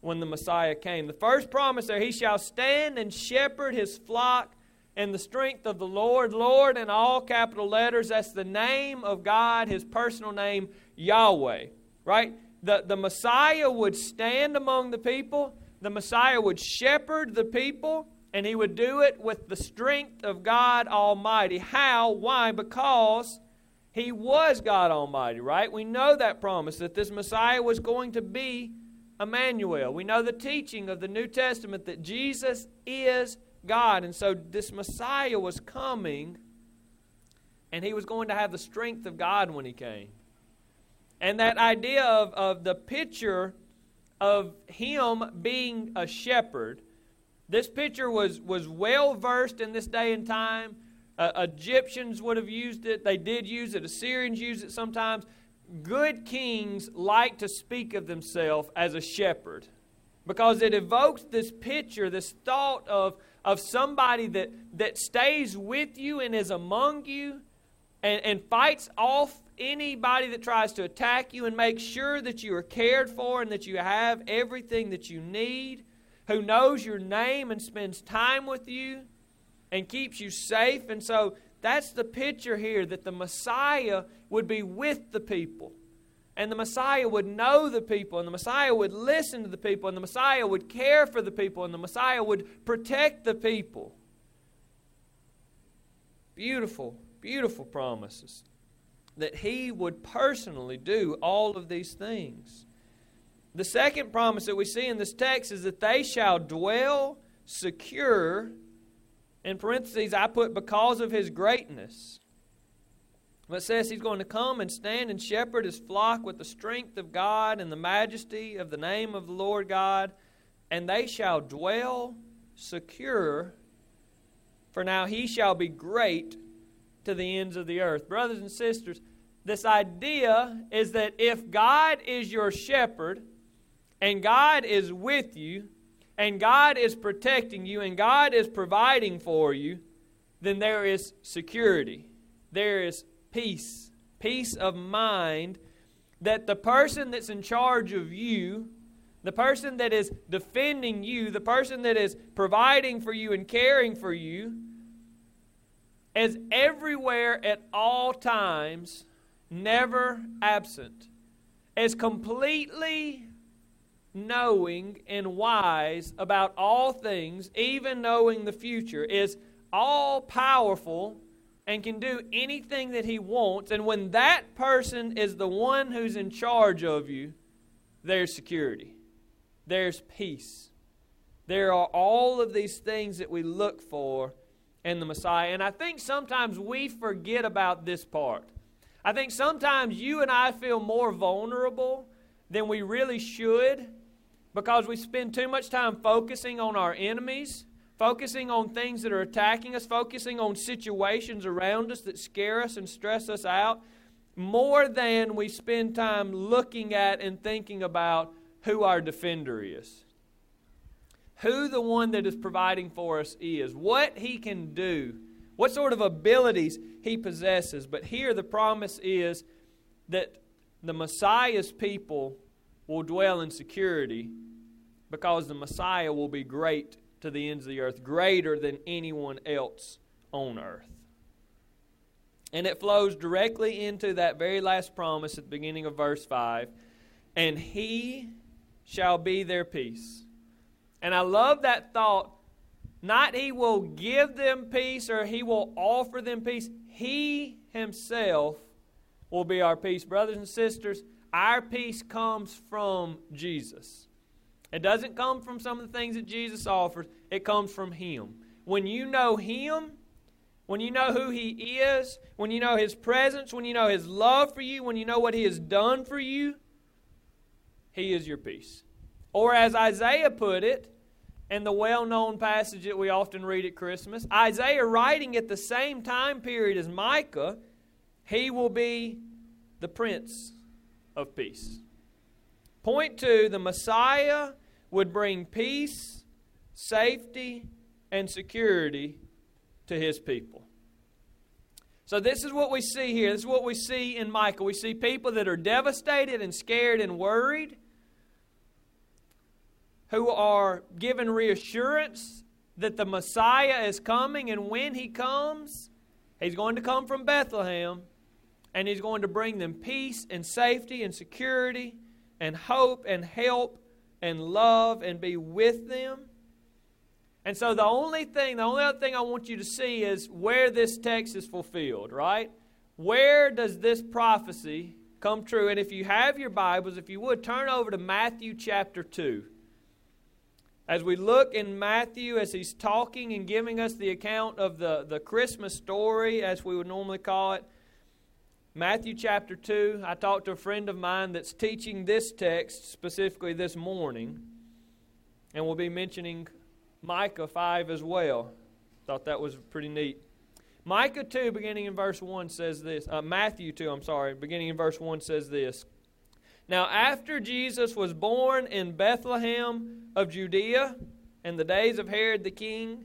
when 0.00 0.20
the 0.20 0.26
Messiah 0.26 0.74
came. 0.74 1.06
The 1.06 1.12
first 1.12 1.50
promise 1.50 1.86
there, 1.86 2.00
he 2.00 2.12
shall 2.12 2.38
stand 2.38 2.98
and 2.98 3.12
shepherd 3.12 3.74
his 3.74 3.98
flock 3.98 4.54
in 4.96 5.12
the 5.12 5.18
strength 5.18 5.66
of 5.66 5.78
the 5.78 5.86
Lord. 5.86 6.32
Lord 6.32 6.76
in 6.76 6.90
all 6.90 7.20
capital 7.20 7.68
letters, 7.68 8.08
that's 8.08 8.32
the 8.32 8.44
name 8.44 9.04
of 9.04 9.22
God, 9.22 9.68
his 9.68 9.84
personal 9.84 10.32
name, 10.32 10.68
Yahweh. 10.96 11.66
Right? 12.04 12.34
The, 12.62 12.84
the 12.86 12.96
Messiah 12.96 13.70
would 13.70 13.96
stand 13.96 14.56
among 14.56 14.90
the 14.90 14.98
people, 14.98 15.54
the 15.80 15.90
Messiah 15.90 16.40
would 16.40 16.60
shepherd 16.60 17.34
the 17.34 17.44
people, 17.44 18.06
and 18.32 18.46
he 18.46 18.54
would 18.54 18.74
do 18.74 19.00
it 19.00 19.20
with 19.20 19.48
the 19.48 19.56
strength 19.56 20.24
of 20.24 20.42
God 20.42 20.88
Almighty. 20.88 21.58
How? 21.58 22.12
Why? 22.12 22.52
Because 22.52 23.40
he 23.92 24.10
was 24.10 24.60
God 24.60 24.90
Almighty, 24.90 25.40
right? 25.40 25.70
We 25.70 25.84
know 25.84 26.16
that 26.16 26.40
promise 26.40 26.78
that 26.78 26.94
this 26.94 27.10
Messiah 27.10 27.62
was 27.62 27.78
going 27.78 28.12
to 28.12 28.22
be 28.22 28.72
Emmanuel. 29.20 29.92
We 29.92 30.04
know 30.04 30.22
the 30.22 30.32
teaching 30.32 30.88
of 30.88 31.00
the 31.00 31.08
New 31.08 31.26
Testament 31.26 31.84
that 31.86 32.02
Jesus 32.02 32.66
is 32.86 33.36
God. 33.66 34.02
And 34.02 34.14
so 34.14 34.34
this 34.34 34.72
Messiah 34.72 35.38
was 35.38 35.60
coming, 35.60 36.38
and 37.70 37.84
he 37.84 37.92
was 37.92 38.06
going 38.06 38.28
to 38.28 38.34
have 38.34 38.50
the 38.50 38.58
strength 38.58 39.06
of 39.06 39.18
God 39.18 39.50
when 39.50 39.64
he 39.64 39.72
came. 39.72 40.08
And 41.20 41.38
that 41.38 41.58
idea 41.58 42.02
of, 42.02 42.32
of 42.32 42.64
the 42.64 42.74
picture 42.74 43.54
of 44.20 44.54
him 44.66 45.22
being 45.40 45.92
a 45.94 46.06
shepherd, 46.06 46.80
this 47.52 47.68
picture 47.68 48.10
was, 48.10 48.40
was 48.40 48.66
well 48.66 49.14
versed 49.14 49.60
in 49.60 49.72
this 49.72 49.86
day 49.86 50.12
and 50.12 50.26
time. 50.26 50.74
Uh, 51.18 51.32
Egyptians 51.36 52.22
would 52.22 52.38
have 52.38 52.48
used 52.48 52.86
it, 52.86 53.04
they 53.04 53.18
did 53.18 53.46
use 53.46 53.74
it, 53.74 53.84
Assyrians 53.84 54.40
used 54.40 54.64
it 54.64 54.72
sometimes. 54.72 55.24
Good 55.82 56.24
kings 56.24 56.88
like 56.94 57.38
to 57.38 57.48
speak 57.48 57.92
of 57.92 58.06
themselves 58.06 58.70
as 58.74 58.94
a 58.94 59.00
shepherd 59.00 59.66
because 60.26 60.62
it 60.62 60.72
evokes 60.72 61.24
this 61.24 61.50
picture, 61.50 62.08
this 62.08 62.34
thought 62.44 62.88
of, 62.88 63.16
of 63.44 63.60
somebody 63.60 64.28
that, 64.28 64.50
that 64.74 64.96
stays 64.96 65.56
with 65.56 65.98
you 65.98 66.20
and 66.20 66.34
is 66.34 66.50
among 66.50 67.04
you 67.04 67.42
and, 68.02 68.24
and 68.24 68.42
fights 68.48 68.88
off 68.96 69.42
anybody 69.58 70.28
that 70.28 70.42
tries 70.42 70.72
to 70.74 70.84
attack 70.84 71.34
you 71.34 71.44
and 71.44 71.56
makes 71.56 71.82
sure 71.82 72.20
that 72.22 72.42
you 72.42 72.54
are 72.54 72.62
cared 72.62 73.10
for 73.10 73.42
and 73.42 73.52
that 73.52 73.66
you 73.66 73.76
have 73.76 74.22
everything 74.26 74.90
that 74.90 75.10
you 75.10 75.20
need, 75.20 75.84
who 76.32 76.42
knows 76.42 76.84
your 76.84 76.98
name 76.98 77.50
and 77.50 77.60
spends 77.60 78.02
time 78.02 78.46
with 78.46 78.68
you 78.68 79.02
and 79.70 79.88
keeps 79.88 80.20
you 80.20 80.30
safe. 80.30 80.88
And 80.88 81.02
so 81.02 81.36
that's 81.60 81.92
the 81.92 82.04
picture 82.04 82.56
here 82.56 82.84
that 82.86 83.04
the 83.04 83.12
Messiah 83.12 84.04
would 84.28 84.46
be 84.46 84.62
with 84.62 85.12
the 85.12 85.20
people. 85.20 85.72
And 86.36 86.50
the 86.50 86.56
Messiah 86.56 87.06
would 87.08 87.26
know 87.26 87.68
the 87.68 87.82
people, 87.82 88.18
and 88.18 88.26
the 88.26 88.32
Messiah 88.32 88.74
would 88.74 88.92
listen 88.92 89.42
to 89.42 89.50
the 89.50 89.58
people, 89.58 89.88
and 89.88 89.96
the 89.96 90.00
Messiah 90.00 90.46
would 90.46 90.68
care 90.68 91.06
for 91.06 91.20
the 91.20 91.30
people, 91.30 91.64
and 91.64 91.74
the 91.74 91.78
Messiah 91.78 92.22
would 92.22 92.64
protect 92.64 93.24
the 93.24 93.34
people. 93.34 93.94
Beautiful, 96.34 96.96
beautiful 97.20 97.66
promises 97.66 98.44
that 99.18 99.34
he 99.34 99.70
would 99.70 100.02
personally 100.02 100.78
do 100.78 101.18
all 101.20 101.54
of 101.54 101.68
these 101.68 101.92
things. 101.92 102.66
The 103.54 103.64
second 103.64 104.12
promise 104.12 104.46
that 104.46 104.56
we 104.56 104.64
see 104.64 104.86
in 104.86 104.98
this 104.98 105.12
text 105.12 105.52
is 105.52 105.62
that 105.64 105.80
they 105.80 106.02
shall 106.02 106.38
dwell 106.38 107.18
secure 107.44 108.52
in 109.44 109.58
parentheses, 109.58 110.14
I 110.14 110.28
put 110.28 110.54
because 110.54 111.00
of 111.00 111.10
his 111.10 111.28
greatness. 111.28 112.20
It 113.50 113.62
says 113.62 113.90
he's 113.90 114.00
going 114.00 114.20
to 114.20 114.24
come 114.24 114.60
and 114.60 114.70
stand 114.70 115.10
and 115.10 115.20
shepherd 115.20 115.64
his 115.64 115.78
flock 115.78 116.24
with 116.24 116.38
the 116.38 116.44
strength 116.44 116.96
of 116.96 117.12
God 117.12 117.60
and 117.60 117.70
the 117.70 117.76
majesty 117.76 118.56
of 118.56 118.70
the 118.70 118.76
name 118.76 119.14
of 119.14 119.26
the 119.26 119.32
Lord 119.32 119.68
God, 119.68 120.12
and 120.70 120.88
they 120.88 121.06
shall 121.06 121.40
dwell 121.40 122.16
secure, 122.54 123.54
for 124.70 124.84
now 124.84 125.04
he 125.06 125.26
shall 125.26 125.54
be 125.54 125.68
great 125.68 126.36
to 127.04 127.14
the 127.14 127.38
ends 127.38 127.56
of 127.56 127.66
the 127.66 127.80
earth. 127.80 128.08
Brothers 128.08 128.38
and 128.38 128.50
sisters, 128.50 129.00
this 129.44 129.64
idea 129.64 130.64
is 130.70 130.92
that 130.92 131.14
if 131.18 131.50
God 131.50 131.98
is 132.06 132.32
your 132.32 132.50
shepherd 132.50 133.22
and 134.02 134.20
God 134.20 134.64
is 134.64 134.92
with 134.92 135.36
you, 135.36 135.68
and 136.18 136.40
God 136.40 136.76
is 136.76 136.96
protecting 136.96 137.64
you 137.64 137.80
and 137.80 137.96
God 137.96 138.34
is 138.34 138.48
providing 138.48 139.20
for 139.20 139.54
you, 139.54 139.78
then 140.40 140.58
there 140.58 140.84
is 140.84 141.14
security. 141.22 142.08
There 142.50 142.82
is 142.82 143.04
peace, 143.32 143.92
peace 144.18 144.54
of 144.54 144.74
mind 144.74 145.60
that 146.20 146.48
the 146.48 146.56
person 146.56 147.12
that's 147.12 147.28
in 147.28 147.42
charge 147.42 147.92
of 147.92 148.12
you, 148.12 148.68
the 149.22 149.30
person 149.30 149.76
that 149.76 149.92
is 149.92 150.10
defending 150.28 151.04
you, 151.04 151.30
the 151.30 151.40
person 151.40 151.82
that 151.82 151.96
is 151.96 152.16
providing 152.34 153.00
for 153.00 153.12
you 153.12 153.32
and 153.32 153.46
caring 153.46 153.94
for 153.94 154.12
you, 154.12 154.52
is 156.14 156.38
everywhere 156.50 157.42
at 157.44 157.62
all 157.72 158.12
times, 158.12 159.04
never 159.48 160.20
absent, 160.42 161.06
is 161.76 161.94
completely 161.94 163.28
knowing 164.14 165.00
and 165.06 165.36
wise 165.36 166.12
about 166.18 166.52
all 166.56 166.92
things, 166.92 167.50
even 167.54 168.02
knowing 168.02 168.44
the 168.44 168.52
future, 168.52 169.04
is 169.04 169.36
all 169.72 170.20
powerful 170.20 171.16
and 171.66 171.82
can 171.82 171.98
do 171.98 172.20
anything 172.32 172.90
that 172.92 173.04
he 173.04 173.18
wants. 173.18 173.70
And 173.70 173.86
when 173.86 174.10
that 174.10 174.54
person 174.54 175.16
is 175.16 175.36
the 175.36 175.48
one 175.48 175.92
who's 175.92 176.16
in 176.16 176.30
charge 176.30 176.84
of 176.84 177.08
you, 177.08 177.34
there's 178.04 178.34
security, 178.34 178.94
there's 179.66 180.00
peace. 180.16 180.70
There 181.46 181.72
are 181.72 181.86
all 181.86 182.40
of 182.40 182.52
these 182.52 182.78
things 182.78 183.18
that 183.18 183.30
we 183.30 183.42
look 183.42 183.80
for 183.80 184.32
in 184.84 185.00
the 185.00 185.06
Messiah. 185.06 185.52
And 185.52 185.62
I 185.62 185.70
think 185.70 186.00
sometimes 186.00 186.58
we 186.58 186.88
forget 186.88 187.44
about 187.44 187.84
this 187.84 188.04
part. 188.04 188.48
I 189.04 189.12
think 189.12 189.32
sometimes 189.32 190.00
you 190.00 190.22
and 190.22 190.30
I 190.30 190.52
feel 190.52 190.80
more 190.80 191.12
vulnerable 191.12 192.06
than 192.50 192.68
we 192.68 192.82
really 192.82 193.18
should 193.18 193.86
because 194.54 194.86
we 194.86 194.96
spend 194.96 195.34
too 195.34 195.48
much 195.48 195.70
time 195.70 195.96
focusing 195.96 196.60
on 196.60 196.76
our 196.76 196.94
enemies, 196.94 197.64
focusing 197.98 198.50
on 198.50 198.70
things 198.70 199.02
that 199.02 199.12
are 199.12 199.20
attacking 199.20 199.74
us, 199.74 199.86
focusing 199.86 200.40
on 200.40 200.56
situations 200.56 201.46
around 201.46 201.90
us 201.90 202.00
that 202.02 202.18
scare 202.18 202.62
us 202.62 202.76
and 202.76 202.88
stress 202.88 203.28
us 203.28 203.44
out, 203.44 203.80
more 204.36 204.88
than 204.88 205.34
we 205.34 205.48
spend 205.48 205.94
time 205.94 206.32
looking 206.32 206.94
at 206.94 207.20
and 207.20 207.42
thinking 207.42 207.82
about 207.82 208.32
who 208.62 208.82
our 208.82 209.00
defender 209.00 209.62
is. 209.62 210.04
Who 211.36 211.68
the 211.68 211.80
one 211.80 212.12
that 212.12 212.26
is 212.26 212.36
providing 212.36 212.90
for 212.90 213.20
us 213.20 213.36
is, 213.40 213.74
what 213.74 214.16
he 214.16 214.38
can 214.38 214.74
do, 214.74 215.14
what 215.56 215.72
sort 215.72 215.92
of 215.92 216.00
abilities 216.00 216.78
he 217.02 217.16
possesses. 217.16 217.86
But 217.86 218.04
here 218.04 218.32
the 218.32 218.42
promise 218.42 218.98
is 219.02 219.44
that 220.08 220.42
the 220.82 220.92
Messiah's 220.92 221.72
people 221.72 222.36
will 222.86 223.02
dwell 223.02 223.40
in 223.40 223.50
security 223.50 224.28
because 225.10 225.46
the 225.46 225.54
Messiah 225.54 226.12
will 226.12 226.28
be 226.28 226.44
great 226.44 226.96
to 227.20 227.30
the 227.30 227.50
ends 227.50 227.64
of 227.64 227.68
the 227.68 227.80
earth, 227.80 228.02
greater 228.02 228.58
than 228.58 228.78
anyone 228.86 229.38
else 229.46 229.98
on 230.32 230.58
earth. 230.58 230.88
And 232.52 232.66
it 232.66 232.80
flows 232.80 233.14
directly 233.14 233.84
into 233.84 234.14
that 234.14 234.38
very 234.38 234.60
last 234.60 234.94
promise 234.94 235.38
at 235.38 235.44
the 235.44 235.50
beginning 235.50 235.86
of 235.86 235.96
verse 235.96 236.26
5 236.26 236.68
and 237.34 237.58
he 237.58 238.28
shall 238.84 239.18
be 239.18 239.42
their 239.42 239.64
peace. 239.64 240.24
And 241.00 241.14
I 241.14 241.20
love 241.20 241.62
that 241.62 241.92
thought. 241.92 242.30
Not 243.00 243.34
he 243.34 243.50
will 243.50 243.80
give 243.80 244.36
them 244.36 244.66
peace 244.66 245.10
or 245.10 245.24
he 245.24 245.42
will 245.42 245.72
offer 245.76 246.20
them 246.20 246.42
peace. 246.42 246.68
He 246.86 247.58
himself 247.70 248.58
will 249.30 249.44
be 249.44 249.60
our 249.60 249.76
peace. 249.76 250.04
Brothers 250.04 250.36
and 250.36 250.48
sisters, 250.48 251.02
our 251.32 251.62
peace 251.62 252.02
comes 252.02 252.60
from 252.68 253.18
Jesus. 253.32 254.08
It 254.72 254.82
doesn't 254.82 255.16
come 255.16 255.42
from 255.42 255.60
some 255.60 255.80
of 255.80 255.90
the 255.90 255.98
things 255.98 256.16
that 256.16 256.26
Jesus 256.26 256.66
offers, 256.66 257.06
it 257.30 257.44
comes 257.44 257.72
from 257.72 257.92
Him. 257.92 258.34
When 258.64 258.86
you 258.86 259.06
know 259.06 259.36
Him, 259.36 259.92
when 260.66 260.80
you 260.80 260.90
know 260.90 261.12
who 261.12 261.30
He 261.30 261.50
is, 261.50 262.18
when 262.36 262.50
you 262.50 262.60
know 262.60 262.76
His 262.76 262.94
presence, 262.94 263.52
when 263.52 263.64
you 263.64 263.74
know 263.74 263.88
His 263.88 264.06
love 264.06 264.54
for 264.54 264.60
you, 264.60 264.82
when 264.82 264.96
you 264.96 265.04
know 265.04 265.18
what 265.18 265.34
He 265.34 265.44
has 265.44 265.58
done 265.58 266.04
for 266.04 266.18
you, 266.18 266.54
He 267.92 268.14
is 268.14 268.26
your 268.26 268.38
peace. 268.38 268.82
Or 269.32 269.54
as 269.54 269.74
Isaiah 269.74 270.30
put 270.30 270.64
it, 270.64 270.92
in 271.52 271.64
the 271.64 271.72
well 271.72 272.06
known 272.06 272.38
passage 272.38 272.84
that 272.84 272.96
we 272.96 273.10
often 273.10 273.44
read 273.44 273.66
at 273.66 273.76
Christmas, 273.76 274.26
Isaiah 274.32 274.86
writing 274.86 275.36
at 275.36 275.48
the 275.48 275.56
same 275.56 276.02
time 276.02 276.40
period 276.40 276.78
as 276.78 276.88
Micah, 276.88 277.58
he 278.24 278.50
will 278.50 278.70
be 278.70 279.18
the 279.80 279.88
Prince 279.88 280.54
of 281.16 281.34
Peace. 281.36 281.80
Point 282.82 283.18
two 283.18 283.48
the 283.48 283.58
Messiah 283.58 284.50
would 284.90 285.12
bring 285.12 285.44
peace, 285.46 286.24
safety, 286.74 287.66
and 288.10 288.28
security 288.28 289.16
to 289.86 289.98
his 289.98 290.18
people. 290.18 290.66
So, 292.04 292.20
this 292.20 292.44
is 292.44 292.52
what 292.52 292.70
we 292.70 292.80
see 292.80 293.12
here. 293.12 293.32
This 293.32 293.42
is 293.42 293.46
what 293.46 293.64
we 293.64 293.74
see 293.74 294.16
in 294.16 294.30
Micah. 294.30 294.64
We 294.64 294.74
see 294.74 294.92
people 294.94 295.32
that 295.32 295.48
are 295.48 295.56
devastated 295.56 296.42
and 296.42 296.54
scared 296.54 297.00
and 297.00 297.18
worried. 297.18 297.76
who 300.12 300.28
are 300.28 300.84
given 300.98 301.30
reassurance 301.30 302.44
that 302.76 302.98
the 302.98 303.06
Messiah 303.06 303.86
is 303.86 303.98
coming, 303.98 304.50
and 304.50 304.68
when 304.68 304.94
he 304.94 305.08
comes, 305.08 305.88
he's 306.38 306.54
going 306.54 306.76
to 306.76 306.82
come 306.82 307.06
from 307.06 307.24
Bethlehem, 307.24 308.02
and 308.74 308.88
he's 308.88 309.00
going 309.00 309.22
to 309.22 309.28
bring 309.28 309.58
them 309.58 309.74
peace 309.74 310.26
and 310.30 310.44
safety 310.44 311.02
and 311.02 311.14
security 311.14 311.94
and 312.40 312.56
hope 312.56 313.04
and 313.06 313.24
help 313.24 313.78
and 314.20 314.40
love 314.40 315.02
and 315.02 315.20
be 315.20 315.36
with 315.36 315.88
them. 315.88 316.20
And 317.44 317.56
so 317.56 317.74
the 317.74 317.84
only 317.84 318.24
thing, 318.24 318.56
the 318.56 318.62
only 318.62 318.84
other 318.84 318.98
thing 318.98 319.16
I 319.16 319.20
want 319.20 319.48
you 319.48 319.56
to 319.56 319.64
see 319.64 320.04
is 320.04 320.30
where 320.30 320.70
this 320.70 320.96
text 320.96 321.34
is 321.34 321.46
fulfilled, 321.46 322.12
right? 322.12 322.50
Where 322.96 323.50
does 323.50 323.80
this 323.80 324.00
prophecy 324.00 324.96
come 325.20 325.44
true? 325.44 325.68
And 325.68 325.78
if 325.78 325.90
you 325.90 326.04
have 326.04 326.38
your 326.38 326.50
Bibles, 326.50 326.96
if 326.96 327.10
you 327.10 327.20
would, 327.20 327.42
turn 327.42 327.68
over 327.68 327.90
to 327.90 327.98
Matthew 327.98 328.54
chapter 328.54 329.02
2. 329.02 329.44
As 330.88 331.02
we 331.02 331.16
look 331.16 331.54
in 331.54 331.78
Matthew, 331.78 332.38
as 332.38 332.52
he's 332.52 332.74
talking 332.74 333.32
and 333.32 333.46
giving 333.46 333.80
us 333.80 333.94
the 333.94 334.10
account 334.10 334.58
of 334.58 334.78
the, 334.78 335.04
the 335.08 335.20
Christmas 335.20 335.74
story, 335.74 336.42
as 336.42 336.64
we 336.64 336.76
would 336.76 336.86
normally 336.86 337.18
call 337.18 337.54
it, 337.54 337.64
Matthew 338.74 339.12
chapter 339.12 339.54
2, 339.54 340.00
I 340.02 340.14
talked 340.14 340.46
to 340.46 340.52
a 340.52 340.56
friend 340.56 340.88
of 340.88 340.96
mine 340.96 341.32
that's 341.32 341.52
teaching 341.52 342.06
this 342.06 342.32
text 342.32 342.90
specifically 342.90 343.52
this 343.52 343.76
morning, 343.76 344.40
and 345.52 345.66
we'll 345.66 345.74
be 345.74 345.90
mentioning 345.90 346.48
Micah 347.02 347.46
5 347.46 347.90
as 347.90 348.02
well. 348.02 348.50
Thought 349.06 349.26
that 349.26 349.38
was 349.38 349.56
pretty 349.68 349.90
neat. 349.90 350.22
Micah 350.86 351.22
2, 351.22 351.52
beginning 351.52 351.84
in 351.84 351.94
verse 351.94 352.22
1, 352.22 352.48
says 352.48 352.82
this. 352.82 353.06
Uh, 353.10 353.20
Matthew 353.20 353.72
2, 353.72 353.90
I'm 353.90 354.02
sorry, 354.02 354.32
beginning 354.32 354.68
in 354.68 354.76
verse 354.78 354.98
1 354.98 355.20
says 355.20 355.50
this. 355.50 355.84
Now, 356.66 356.86
after 356.86 357.40
Jesus 357.40 357.94
was 357.94 358.14
born 358.14 358.66
in 358.66 358.92
Bethlehem 358.92 360.04
of 360.16 360.30
Judea, 360.30 360.96
in 361.44 361.58
the 361.58 361.64
days 361.64 361.98
of 361.98 362.08
Herod 362.08 362.42
the 362.42 362.50
king, 362.50 363.04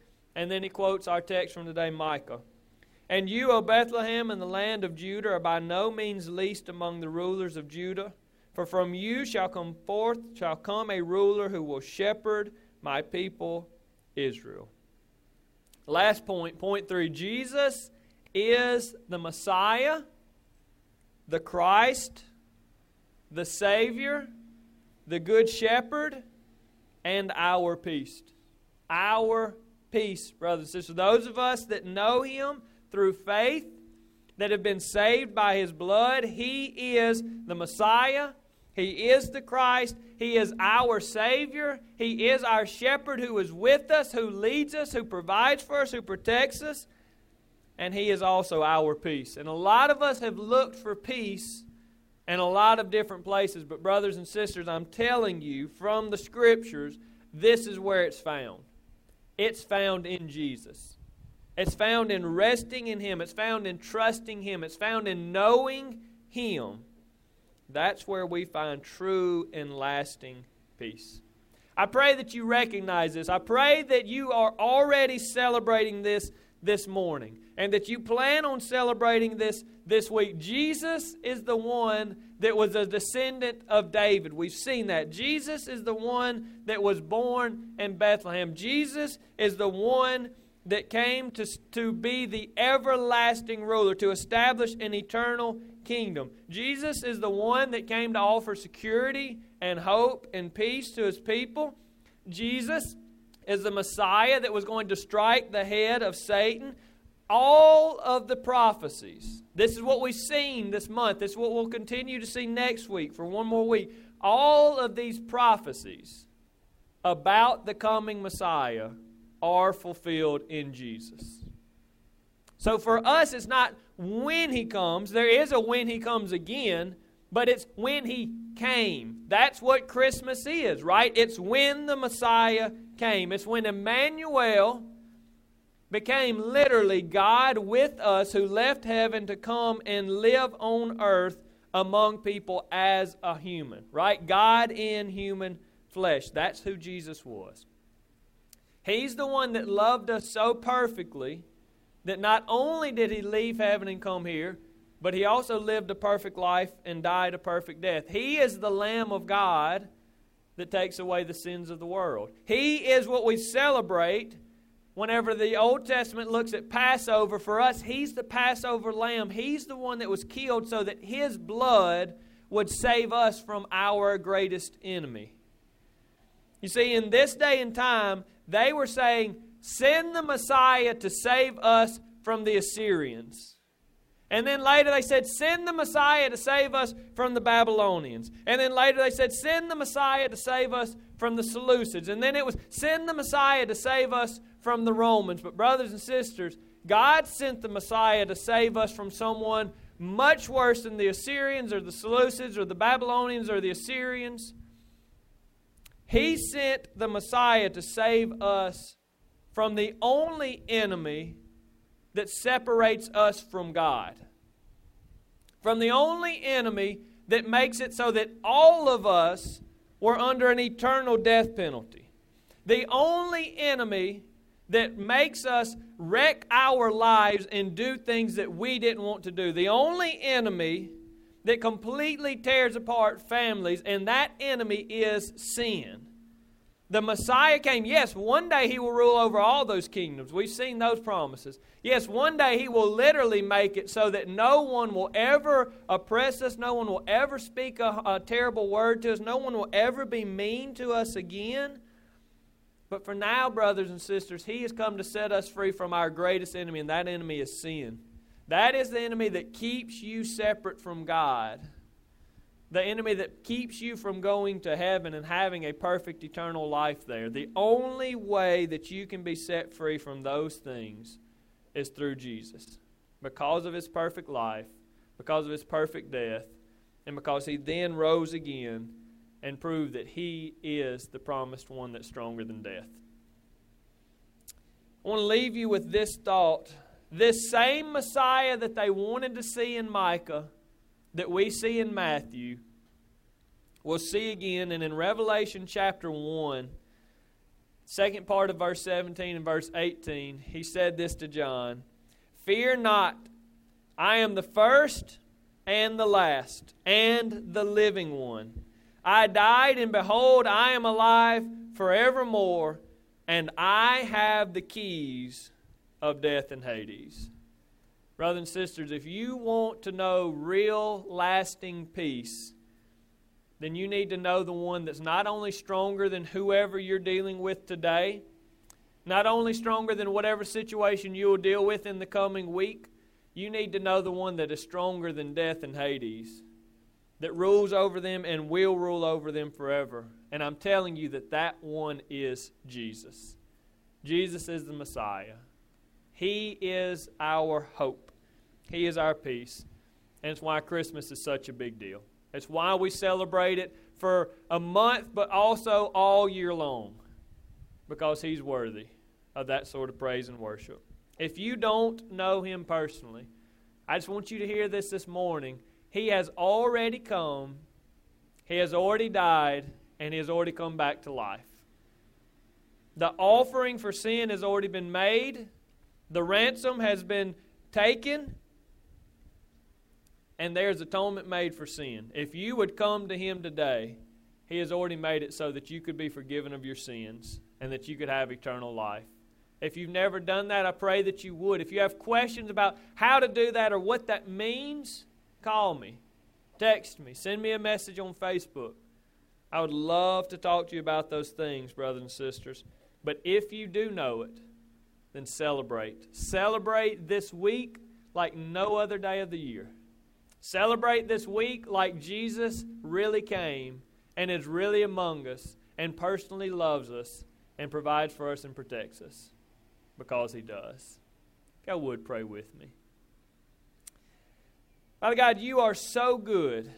and 0.35 0.49
then 0.49 0.63
he 0.63 0.69
quotes 0.69 1.07
our 1.07 1.21
text 1.21 1.53
from 1.53 1.65
today, 1.65 1.89
Micah. 1.89 2.39
And 3.09 3.29
you, 3.29 3.51
O 3.51 3.61
Bethlehem, 3.61 4.31
in 4.31 4.39
the 4.39 4.45
land 4.45 4.83
of 4.83 4.95
Judah, 4.95 5.31
are 5.31 5.39
by 5.39 5.59
no 5.59 5.91
means 5.91 6.29
least 6.29 6.69
among 6.69 7.01
the 7.01 7.09
rulers 7.09 7.57
of 7.57 7.67
Judah, 7.67 8.13
for 8.53 8.65
from 8.65 8.93
you 8.93 9.25
shall 9.25 9.49
come 9.49 9.75
forth 9.85 10.19
shall 10.33 10.55
come 10.55 10.89
a 10.89 11.01
ruler 11.01 11.49
who 11.49 11.61
will 11.61 11.79
shepherd 11.79 12.51
my 12.81 13.01
people 13.01 13.69
Israel. 14.15 14.69
Last 15.87 16.25
point, 16.25 16.57
point 16.57 16.87
three 16.87 17.09
Jesus 17.09 17.91
is 18.33 18.95
the 19.09 19.17
Messiah, 19.17 20.01
the 21.27 21.39
Christ, 21.39 22.23
the 23.29 23.45
Savior, 23.45 24.27
the 25.07 25.19
Good 25.19 25.49
Shepherd, 25.49 26.23
and 27.03 27.31
our 27.35 27.75
peace. 27.75 28.23
Our 28.89 29.55
peace, 29.91 30.31
brothers 30.31 30.73
and 30.73 30.83
sisters. 30.83 30.95
Those 30.95 31.27
of 31.27 31.37
us 31.37 31.65
that 31.65 31.85
know 31.85 32.21
Him 32.23 32.61
through 32.91 33.13
faith, 33.13 33.65
that 34.37 34.51
have 34.51 34.63
been 34.63 34.79
saved 34.79 35.35
by 35.35 35.57
His 35.57 35.71
blood, 35.71 36.23
He 36.23 36.95
is 36.95 37.21
the 37.45 37.55
Messiah. 37.55 38.29
He 38.73 39.09
is 39.09 39.31
the 39.31 39.41
Christ. 39.41 39.97
He 40.17 40.37
is 40.37 40.53
our 40.59 40.99
Savior. 40.99 41.79
He 41.97 42.29
is 42.29 42.43
our 42.43 42.65
shepherd 42.65 43.19
who 43.19 43.37
is 43.39 43.51
with 43.51 43.91
us, 43.91 44.11
who 44.13 44.29
leads 44.29 44.73
us, 44.73 44.93
who 44.93 45.03
provides 45.03 45.61
for 45.61 45.81
us, 45.81 45.91
who 45.91 46.01
protects 46.01 46.61
us. 46.61 46.87
And 47.77 47.93
He 47.93 48.09
is 48.11 48.21
also 48.21 48.63
our 48.63 48.95
peace. 48.95 49.35
And 49.35 49.47
a 49.47 49.53
lot 49.53 49.89
of 49.89 50.01
us 50.01 50.19
have 50.19 50.37
looked 50.37 50.75
for 50.75 50.95
peace 50.95 51.63
in 52.27 52.39
a 52.39 52.47
lot 52.47 52.79
of 52.79 52.89
different 52.89 53.25
places. 53.25 53.65
But, 53.65 53.83
brothers 53.83 54.15
and 54.15 54.27
sisters, 54.27 54.67
I'm 54.67 54.85
telling 54.85 55.41
you 55.41 55.67
from 55.67 56.09
the 56.09 56.17
Scriptures, 56.17 56.97
this 57.33 57.67
is 57.67 57.79
where 57.79 58.03
it's 58.03 58.19
found. 58.19 58.63
It's 59.37 59.63
found 59.63 60.05
in 60.05 60.27
Jesus. 60.27 60.97
It's 61.57 61.75
found 61.75 62.11
in 62.11 62.25
resting 62.25 62.87
in 62.87 62.99
Him. 62.99 63.21
It's 63.21 63.33
found 63.33 63.67
in 63.67 63.77
trusting 63.77 64.41
Him. 64.41 64.63
It's 64.63 64.75
found 64.75 65.07
in 65.07 65.31
knowing 65.31 65.99
Him. 66.29 66.79
That's 67.69 68.07
where 68.07 68.25
we 68.25 68.45
find 68.45 68.81
true 68.83 69.47
and 69.53 69.75
lasting 69.75 70.45
peace. 70.77 71.21
I 71.75 71.85
pray 71.85 72.15
that 72.15 72.33
you 72.33 72.45
recognize 72.45 73.13
this. 73.13 73.29
I 73.29 73.39
pray 73.39 73.83
that 73.83 74.05
you 74.05 74.31
are 74.31 74.53
already 74.59 75.17
celebrating 75.19 76.01
this 76.01 76.31
this 76.61 76.87
morning 76.87 77.39
and 77.57 77.73
that 77.73 77.89
you 77.89 77.99
plan 77.99 78.45
on 78.45 78.59
celebrating 78.59 79.37
this 79.37 79.63
this 79.85 80.11
week. 80.11 80.37
Jesus 80.37 81.15
is 81.23 81.43
the 81.43 81.55
one 81.55 82.17
that 82.41 82.57
was 82.57 82.75
a 82.75 82.85
descendant 82.85 83.61
of 83.67 83.91
David. 83.91 84.33
We've 84.33 84.51
seen 84.51 84.87
that. 84.87 85.11
Jesus 85.11 85.67
is 85.67 85.83
the 85.83 85.93
one 85.93 86.61
that 86.65 86.81
was 86.81 86.99
born 86.99 87.73
in 87.77 87.97
Bethlehem. 87.97 88.55
Jesus 88.55 89.19
is 89.37 89.57
the 89.57 89.69
one 89.69 90.31
that 90.65 90.89
came 90.89 91.31
to, 91.31 91.45
to 91.71 91.91
be 91.91 92.25
the 92.25 92.49
everlasting 92.57 93.63
ruler, 93.63 93.95
to 93.95 94.11
establish 94.11 94.73
an 94.79 94.93
eternal 94.93 95.59
kingdom. 95.85 96.31
Jesus 96.49 97.03
is 97.03 97.19
the 97.19 97.29
one 97.29 97.71
that 97.71 97.87
came 97.87 98.13
to 98.13 98.19
offer 98.19 98.55
security 98.55 99.39
and 99.61 99.79
hope 99.79 100.27
and 100.33 100.53
peace 100.53 100.91
to 100.91 101.03
his 101.03 101.19
people. 101.19 101.75
Jesus 102.27 102.95
is 103.47 103.63
the 103.63 103.71
Messiah 103.71 104.39
that 104.39 104.53
was 104.53 104.65
going 104.65 104.87
to 104.89 104.95
strike 104.95 105.51
the 105.51 105.65
head 105.65 106.01
of 106.01 106.15
Satan. 106.15 106.75
All 107.33 107.97
of 108.03 108.27
the 108.27 108.35
prophecies, 108.35 109.41
this 109.55 109.71
is 109.71 109.81
what 109.81 110.01
we've 110.01 110.13
seen 110.13 110.69
this 110.69 110.89
month, 110.89 111.19
this 111.19 111.31
is 111.31 111.37
what 111.37 111.53
we'll 111.53 111.69
continue 111.69 112.19
to 112.19 112.25
see 112.25 112.45
next 112.45 112.89
week 112.89 113.13
for 113.13 113.25
one 113.25 113.47
more 113.47 113.65
week. 113.65 113.93
All 114.19 114.77
of 114.77 114.97
these 114.97 115.17
prophecies 115.17 116.25
about 117.05 117.65
the 117.65 117.73
coming 117.73 118.21
Messiah 118.21 118.89
are 119.41 119.71
fulfilled 119.71 120.41
in 120.49 120.73
Jesus. 120.73 121.45
So 122.57 122.77
for 122.77 123.05
us, 123.07 123.31
it's 123.31 123.47
not 123.47 123.75
when 123.97 124.51
he 124.51 124.65
comes. 124.65 125.11
There 125.11 125.29
is 125.29 125.53
a 125.53 125.59
when 125.59 125.87
he 125.87 125.99
comes 125.99 126.33
again, 126.33 126.97
but 127.31 127.47
it's 127.47 127.65
when 127.75 128.05
he 128.05 128.29
came. 128.57 129.21
That's 129.29 129.61
what 129.61 129.87
Christmas 129.87 130.45
is, 130.45 130.83
right? 130.83 131.13
It's 131.15 131.39
when 131.39 131.85
the 131.85 131.95
Messiah 131.95 132.71
came. 132.97 133.31
It's 133.31 133.47
when 133.47 133.65
Emmanuel 133.65 134.83
became 135.91 136.41
literally 136.41 137.01
God 137.01 137.57
with 137.57 137.99
us 137.99 138.31
who 138.31 138.47
left 138.47 138.85
heaven 138.85 139.27
to 139.27 139.35
come 139.35 139.81
and 139.85 140.09
live 140.09 140.55
on 140.59 141.01
earth 141.01 141.37
among 141.73 142.19
people 142.19 142.65
as 142.71 143.17
a 143.21 143.37
human, 143.37 143.83
right? 143.91 144.25
God 144.25 144.71
in 144.71 145.09
human 145.09 145.59
flesh. 145.89 146.29
That's 146.29 146.61
who 146.61 146.77
Jesus 146.77 147.25
was. 147.25 147.65
He's 148.83 149.15
the 149.15 149.27
one 149.27 149.53
that 149.53 149.67
loved 149.67 150.09
us 150.09 150.27
so 150.29 150.53
perfectly 150.53 151.43
that 152.05 152.19
not 152.19 152.43
only 152.47 152.91
did 152.91 153.11
he 153.11 153.21
leave 153.21 153.59
heaven 153.59 153.87
and 153.87 154.01
come 154.01 154.25
here, 154.25 154.57
but 155.01 155.13
he 155.13 155.25
also 155.25 155.59
lived 155.59 155.91
a 155.91 155.95
perfect 155.95 156.37
life 156.37 156.71
and 156.85 157.03
died 157.03 157.33
a 157.33 157.39
perfect 157.39 157.81
death. 157.81 158.07
He 158.07 158.37
is 158.37 158.59
the 158.59 158.71
Lamb 158.71 159.11
of 159.11 159.25
God 159.25 159.87
that 160.55 160.71
takes 160.71 160.99
away 160.99 161.23
the 161.23 161.33
sins 161.33 161.69
of 161.69 161.79
the 161.79 161.85
world. 161.85 162.31
He 162.45 162.77
is 162.77 163.07
what 163.07 163.25
we 163.25 163.37
celebrate 163.37 164.35
whenever 164.93 165.33
the 165.33 165.55
Old 165.55 165.85
Testament 165.85 166.31
looks 166.31 166.53
at 166.53 166.69
Passover. 166.69 167.39
For 167.39 167.61
us, 167.61 167.81
He's 167.81 168.13
the 168.13 168.23
Passover 168.23 168.91
lamb. 168.91 169.29
He's 169.29 169.65
the 169.65 169.77
one 169.77 169.99
that 169.99 170.09
was 170.09 170.23
killed 170.23 170.67
so 170.67 170.83
that 170.83 171.03
His 171.03 171.37
blood 171.37 172.13
would 172.49 172.69
save 172.69 173.13
us 173.13 173.41
from 173.41 173.65
our 173.71 174.17
greatest 174.17 174.77
enemy. 174.83 175.33
You 176.61 176.67
see, 176.67 176.93
in 176.93 177.09
this 177.09 177.33
day 177.33 177.61
and 177.61 177.73
time, 177.73 178.23
they 178.47 178.73
were 178.73 178.87
saying, 178.87 179.35
Send 179.61 180.15
the 180.15 180.23
Messiah 180.23 180.95
to 180.95 181.09
save 181.09 181.57
us 181.59 181.99
from 182.23 182.43
the 182.43 182.57
Assyrians. 182.57 183.55
And 184.31 184.47
then 184.47 184.63
later 184.63 184.89
they 184.91 185.01
said, 185.01 185.27
Send 185.27 185.67
the 185.67 185.73
Messiah 185.73 186.29
to 186.29 186.37
save 186.37 186.73
us 186.73 186.95
from 187.15 187.33
the 187.33 187.41
Babylonians. 187.41 188.31
And 188.47 188.61
then 188.61 188.73
later 188.73 188.99
they 188.99 189.09
said, 189.09 189.33
Send 189.33 189.69
the 189.69 189.75
Messiah 189.75 190.29
to 190.29 190.37
save 190.37 190.73
us 190.73 190.95
from 191.21 191.35
the 191.35 191.43
Seleucids. 191.43 192.07
And 192.07 192.21
then 192.21 192.35
it 192.35 192.43
was, 192.43 192.57
Send 192.69 193.07
the 193.07 193.13
Messiah 193.13 193.67
to 193.67 193.75
save 193.75 194.11
us 194.11 194.39
from 194.59 194.85
the 194.85 194.91
Romans. 194.91 195.39
But, 195.39 195.55
brothers 195.55 195.91
and 195.91 196.01
sisters, 196.01 196.57
God 196.87 197.27
sent 197.27 197.61
the 197.61 197.69
Messiah 197.69 198.25
to 198.25 198.35
save 198.35 198.75
us 198.75 198.91
from 198.91 199.11
someone 199.11 199.71
much 199.99 200.49
worse 200.49 200.81
than 200.81 200.97
the 200.97 201.09
Assyrians 201.09 201.71
or 201.71 201.79
the 201.79 201.91
Seleucids 201.91 202.57
or 202.57 202.65
the 202.65 202.73
Babylonians 202.73 203.51
or 203.51 203.61
the 203.61 203.69
Assyrians. 203.69 204.55
He 206.07 206.37
sent 206.37 206.87
the 206.97 207.07
Messiah 207.07 207.69
to 207.69 207.83
save 207.83 208.41
us 208.41 208.95
from 209.53 209.75
the 209.75 209.93
only 210.01 210.63
enemy 210.67 211.35
that 212.15 212.31
separates 212.31 213.11
us 213.13 213.39
from 213.39 213.73
God. 213.73 214.15
From 215.61 215.77
the 215.77 215.91
only 215.91 216.43
enemy 216.43 217.01
that 217.27 217.47
makes 217.47 217.79
it 217.79 217.93
so 217.93 218.09
that 218.09 218.31
all 218.43 218.89
of 218.89 219.05
us 219.05 219.61
were 220.01 220.19
under 220.19 220.51
an 220.51 220.59
eternal 220.59 221.15
death 221.15 221.55
penalty. 221.55 222.09
The 222.65 222.85
only 222.89 223.57
enemy 223.57 224.23
that 224.67 224.97
makes 224.97 225.45
us 225.45 225.75
wreck 225.97 226.45
our 226.51 226.91
lives 226.91 227.45
and 227.51 227.75
do 227.75 227.97
things 227.97 228.35
that 228.35 228.53
we 228.53 228.79
didn't 228.79 229.03
want 229.03 229.23
to 229.23 229.31
do. 229.31 229.53
The 229.53 229.69
only 229.69 230.19
enemy 230.21 230.89
that 231.43 231.61
completely 231.61 232.35
tears 232.35 232.75
apart 232.75 233.27
families, 233.27 233.81
and 233.85 234.07
that 234.07 234.31
enemy 234.39 234.77
is 234.77 235.33
sin. 235.37 236.07
The 236.91 237.01
Messiah 237.01 237.57
came. 237.57 237.85
Yes, 237.85 238.13
one 238.17 238.49
day 238.49 238.67
he 238.67 238.77
will 238.77 238.91
rule 238.91 239.15
over 239.15 239.39
all 239.39 239.63
those 239.63 239.87
kingdoms. 239.87 240.33
We've 240.33 240.49
seen 240.49 240.77
those 240.77 240.99
promises. 240.99 241.57
Yes, 241.81 242.05
one 242.05 242.35
day 242.35 242.59
he 242.59 242.67
will 242.67 242.91
literally 242.91 243.41
make 243.41 243.77
it 243.77 243.89
so 243.89 244.09
that 244.09 244.27
no 244.27 244.63
one 244.63 244.93
will 244.93 245.09
ever 245.13 245.71
oppress 245.87 246.41
us, 246.41 246.57
no 246.57 246.73
one 246.73 246.87
will 246.87 247.03
ever 247.07 247.39
speak 247.39 247.79
a, 247.79 248.01
a 248.05 248.19
terrible 248.19 248.67
word 248.67 249.01
to 249.03 249.13
us, 249.13 249.21
no 249.21 249.37
one 249.37 249.53
will 249.53 249.69
ever 249.71 250.03
be 250.03 250.25
mean 250.25 250.73
to 250.75 250.91
us 250.91 251.15
again. 251.15 251.79
But 252.89 253.05
for 253.05 253.15
now, 253.15 253.49
brothers 253.49 253.89
and 253.89 254.01
sisters, 254.01 254.43
he 254.43 254.61
has 254.63 254.73
come 254.73 254.97
to 254.97 255.03
set 255.05 255.31
us 255.31 255.47
free 255.47 255.71
from 255.71 255.93
our 255.93 256.09
greatest 256.09 256.57
enemy, 256.57 256.81
and 256.81 256.89
that 256.89 257.07
enemy 257.07 257.39
is 257.39 257.57
sin. 257.57 257.99
That 258.49 258.75
is 258.75 258.89
the 258.89 258.99
enemy 258.99 259.29
that 259.29 259.53
keeps 259.53 260.01
you 260.01 260.25
separate 260.25 260.81
from 260.81 261.05
God 261.05 261.61
the 262.71 262.81
enemy 262.81 263.13
that 263.15 263.43
keeps 263.43 263.81
you 263.81 263.97
from 263.97 264.21
going 264.21 264.61
to 264.61 264.77
heaven 264.77 265.13
and 265.13 265.25
having 265.25 265.65
a 265.65 265.73
perfect 265.73 266.23
eternal 266.23 266.69
life 266.69 267.05
there. 267.05 267.29
The 267.29 267.49
only 267.53 268.15
way 268.15 268.65
that 268.67 268.89
you 268.89 269.05
can 269.05 269.23
be 269.23 269.35
set 269.35 269.73
free 269.73 269.97
from 269.97 270.23
those 270.23 270.55
things 270.55 271.19
is 271.75 271.89
through 271.89 272.15
Jesus. 272.15 272.79
Because 273.21 273.65
of 273.65 273.73
his 273.73 273.89
perfect 273.89 274.29
life, 274.29 274.67
because 275.17 275.45
of 275.45 275.51
his 275.51 275.65
perfect 275.65 276.11
death, 276.11 276.45
and 277.05 277.15
because 277.15 277.45
he 277.45 277.57
then 277.57 277.93
rose 277.93 278.33
again 278.33 278.89
and 279.43 279.59
proved 279.59 279.93
that 279.93 280.07
he 280.07 280.53
is 280.63 281.09
the 281.11 281.19
promised 281.19 281.69
one 281.69 281.91
that's 281.91 282.07
stronger 282.07 282.45
than 282.45 282.61
death. 282.61 282.87
I 285.03 285.09
want 285.09 285.19
to 285.19 285.25
leave 285.25 285.55
you 285.55 285.67
with 285.67 285.91
this 285.91 286.15
thought. 286.23 286.73
This 287.11 287.49
same 287.49 287.91
Messiah 287.91 288.55
that 288.55 288.75
they 288.75 288.89
wanted 288.89 289.35
to 289.35 289.43
see 289.43 289.75
in 289.75 289.91
Micah 289.91 290.45
that 291.13 291.29
we 291.29 291.49
see 291.49 291.79
in 291.79 291.93
Matthew, 291.93 292.57
we'll 293.83 293.99
see 293.99 294.31
again. 294.31 294.71
And 294.71 294.83
in 294.83 294.93
Revelation 294.93 295.65
chapter 295.65 296.09
1, 296.09 296.69
second 297.85 298.27
part 298.27 298.49
of 298.49 298.57
verse 298.57 298.81
17 298.81 299.35
and 299.35 299.45
verse 299.45 299.69
18, 299.73 300.39
he 300.39 300.63
said 300.63 300.97
this 300.97 301.15
to 301.15 301.27
John 301.27 301.83
Fear 302.45 302.77
not, 302.77 303.17
I 303.97 304.17
am 304.17 304.35
the 304.35 304.43
first 304.43 305.19
and 305.67 305.99
the 305.99 306.05
last 306.05 306.73
and 306.85 307.53
the 307.53 307.63
living 307.63 308.11
one. 308.11 308.53
I 309.03 309.27
died, 309.27 309.77
and 309.77 309.91
behold, 309.91 310.45
I 310.45 310.71
am 310.71 310.85
alive 310.85 311.45
forevermore, 311.75 312.79
and 313.27 313.49
I 313.57 313.99
have 313.99 314.53
the 314.53 314.61
keys 314.61 315.51
of 316.01 316.21
death 316.21 316.51
and 316.51 316.63
Hades. 316.63 317.29
Brothers 318.21 318.37
and 318.37 318.47
sisters, 318.47 318.91
if 318.91 319.07
you 319.07 319.35
want 319.35 319.81
to 319.81 319.91
know 319.91 320.29
real, 320.29 321.03
lasting 321.09 321.87
peace, 321.87 322.53
then 323.59 323.73
you 323.73 323.87
need 323.87 324.11
to 324.11 324.17
know 324.17 324.43
the 324.43 324.53
one 324.53 324.85
that's 324.85 324.99
not 324.99 325.25
only 325.25 325.51
stronger 325.51 326.07
than 326.07 326.25
whoever 326.25 326.77
you're 326.77 326.99
dealing 326.99 327.39
with 327.39 327.65
today, 327.65 328.21
not 329.07 329.25
only 329.25 329.53
stronger 329.53 329.95
than 329.95 330.11
whatever 330.13 330.43
situation 330.43 331.15
you 331.15 331.29
will 331.29 331.37
deal 331.37 331.65
with 331.65 331.87
in 331.87 331.97
the 331.97 332.05
coming 332.05 332.53
week, 332.53 332.89
you 333.33 333.49
need 333.49 333.73
to 333.73 333.79
know 333.79 334.03
the 334.03 334.11
one 334.11 334.35
that 334.35 334.51
is 334.51 334.61
stronger 334.61 335.11
than 335.11 335.33
death 335.33 335.63
and 335.63 335.75
Hades, 335.75 336.43
that 337.21 337.33
rules 337.33 337.73
over 337.73 337.99
them 337.99 338.23
and 338.23 338.49
will 338.49 338.77
rule 338.77 339.03
over 339.03 339.31
them 339.31 339.49
forever. 339.49 340.05
And 340.31 340.43
I'm 340.43 340.57
telling 340.57 340.95
you 340.95 341.09
that 341.09 341.31
that 341.31 341.55
one 341.63 342.03
is 342.07 342.51
Jesus. 342.67 343.35
Jesus 344.05 344.47
is 344.47 344.65
the 344.65 344.73
Messiah. 344.73 345.37
He 346.13 346.59
is 346.61 347.09
our 347.19 347.67
hope. 347.73 348.10
He 348.71 348.85
is 348.85 348.97
our 348.97 349.13
peace. 349.13 349.65
And 350.23 350.31
it's 350.31 350.41
why 350.41 350.59
Christmas 350.59 351.11
is 351.11 351.21
such 351.21 351.49
a 351.49 351.53
big 351.53 351.79
deal. 351.79 352.01
It's 352.33 352.49
why 352.49 352.75
we 352.75 352.89
celebrate 352.89 353.59
it 353.59 353.75
for 353.97 354.31
a 354.49 354.59
month, 354.59 355.07
but 355.13 355.29
also 355.29 355.91
all 355.93 356.29
year 356.29 356.53
long. 356.53 356.95
Because 357.89 358.21
He's 358.21 358.41
worthy 358.41 358.87
of 359.35 359.47
that 359.47 359.67
sort 359.67 359.89
of 359.89 359.97
praise 359.97 360.29
and 360.29 360.39
worship. 360.39 360.81
If 361.19 361.37
you 361.37 361.55
don't 361.55 362.11
know 362.11 362.41
Him 362.41 362.63
personally, 362.63 363.25
I 363.87 363.97
just 363.97 364.09
want 364.09 364.31
you 364.31 364.39
to 364.39 364.47
hear 364.47 364.67
this 364.67 364.89
this 364.89 365.07
morning. 365.07 365.59
He 365.89 366.07
has 366.07 366.29
already 366.29 366.99
come, 366.99 367.57
He 368.45 368.57
has 368.57 368.73
already 368.73 369.09
died, 369.09 369.65
and 369.99 370.13
He 370.13 370.17
has 370.19 370.29
already 370.29 370.53
come 370.53 370.77
back 370.77 371.01
to 371.03 371.11
life. 371.11 371.41
The 372.95 373.13
offering 373.17 373.77
for 373.77 373.91
sin 373.91 374.29
has 374.29 374.43
already 374.43 374.67
been 374.67 374.91
made, 374.91 375.47
the 376.09 376.23
ransom 376.23 376.79
has 376.79 377.03
been 377.03 377.35
taken, 377.71 378.35
and 380.41 380.57
there's 380.57 380.81
atonement 380.81 381.27
made 381.27 381.53
for 381.53 381.67
sin. 381.67 382.09
If 382.15 382.33
you 382.33 382.55
would 382.55 382.75
come 382.75 383.09
to 383.09 383.15
Him 383.15 383.43
today, 383.43 383.97
He 384.47 384.57
has 384.57 384.71
already 384.71 384.95
made 384.95 385.21
it 385.21 385.35
so 385.35 385.51
that 385.51 385.69
you 385.69 385.81
could 385.81 385.97
be 385.97 386.09
forgiven 386.09 386.51
of 386.51 386.65
your 386.65 386.73
sins 386.73 387.39
and 387.59 387.71
that 387.71 387.87
you 387.87 387.95
could 387.95 388.09
have 388.09 388.31
eternal 388.31 388.73
life. 388.73 389.05
If 389.61 389.77
you've 389.77 389.91
never 389.91 390.19
done 390.19 390.47
that, 390.47 390.65
I 390.65 390.71
pray 390.71 391.03
that 391.03 391.23
you 391.23 391.35
would. 391.35 391.61
If 391.61 391.71
you 391.71 391.81
have 391.81 391.99
questions 391.99 392.49
about 392.49 392.79
how 392.95 393.19
to 393.19 393.27
do 393.27 393.51
that 393.51 393.71
or 393.71 393.77
what 393.77 394.07
that 394.07 394.27
means, 394.27 395.05
call 395.43 395.75
me, 395.75 395.99
text 396.57 396.99
me, 396.99 397.13
send 397.13 397.39
me 397.39 397.51
a 397.51 397.59
message 397.59 397.99
on 397.99 398.15
Facebook. 398.15 398.73
I 399.51 399.61
would 399.61 399.69
love 399.69 400.27
to 400.29 400.37
talk 400.37 400.69
to 400.69 400.75
you 400.75 400.81
about 400.81 401.11
those 401.11 401.29
things, 401.29 401.71
brothers 401.71 402.01
and 402.01 402.09
sisters. 402.09 402.63
But 403.03 403.21
if 403.23 403.53
you 403.53 403.67
do 403.67 403.91
know 403.91 404.23
it, 404.23 404.39
then 405.13 405.27
celebrate. 405.27 406.15
Celebrate 406.15 407.07
this 407.07 407.31
week 407.31 407.77
like 408.15 408.35
no 408.35 408.77
other 408.77 408.97
day 408.97 409.19
of 409.19 409.29
the 409.29 409.37
year. 409.37 409.69
Celebrate 410.41 411.07
this 411.07 411.27
week 411.27 411.69
like 411.69 412.01
Jesus 412.01 412.65
really 412.81 413.21
came 413.21 413.83
and 414.17 414.31
is 414.31 414.47
really 414.47 414.81
among 414.81 415.27
us 415.27 415.55
and 415.77 415.95
personally 415.95 416.49
loves 416.49 416.89
us 416.89 417.23
and 417.59 417.69
provides 417.69 418.11
for 418.11 418.31
us 418.31 418.43
and 418.43 418.55
protects 418.55 419.01
us 419.01 419.29
because 419.99 420.33
he 420.33 420.41
does. 420.41 420.97
God 421.67 421.77
would 421.77 422.03
pray 422.03 422.23
with 422.23 422.53
me. 422.59 422.71
Father 424.99 425.15
God, 425.15 425.37
you 425.37 425.59
are 425.59 425.75
so 425.75 426.17
good. 426.17 426.71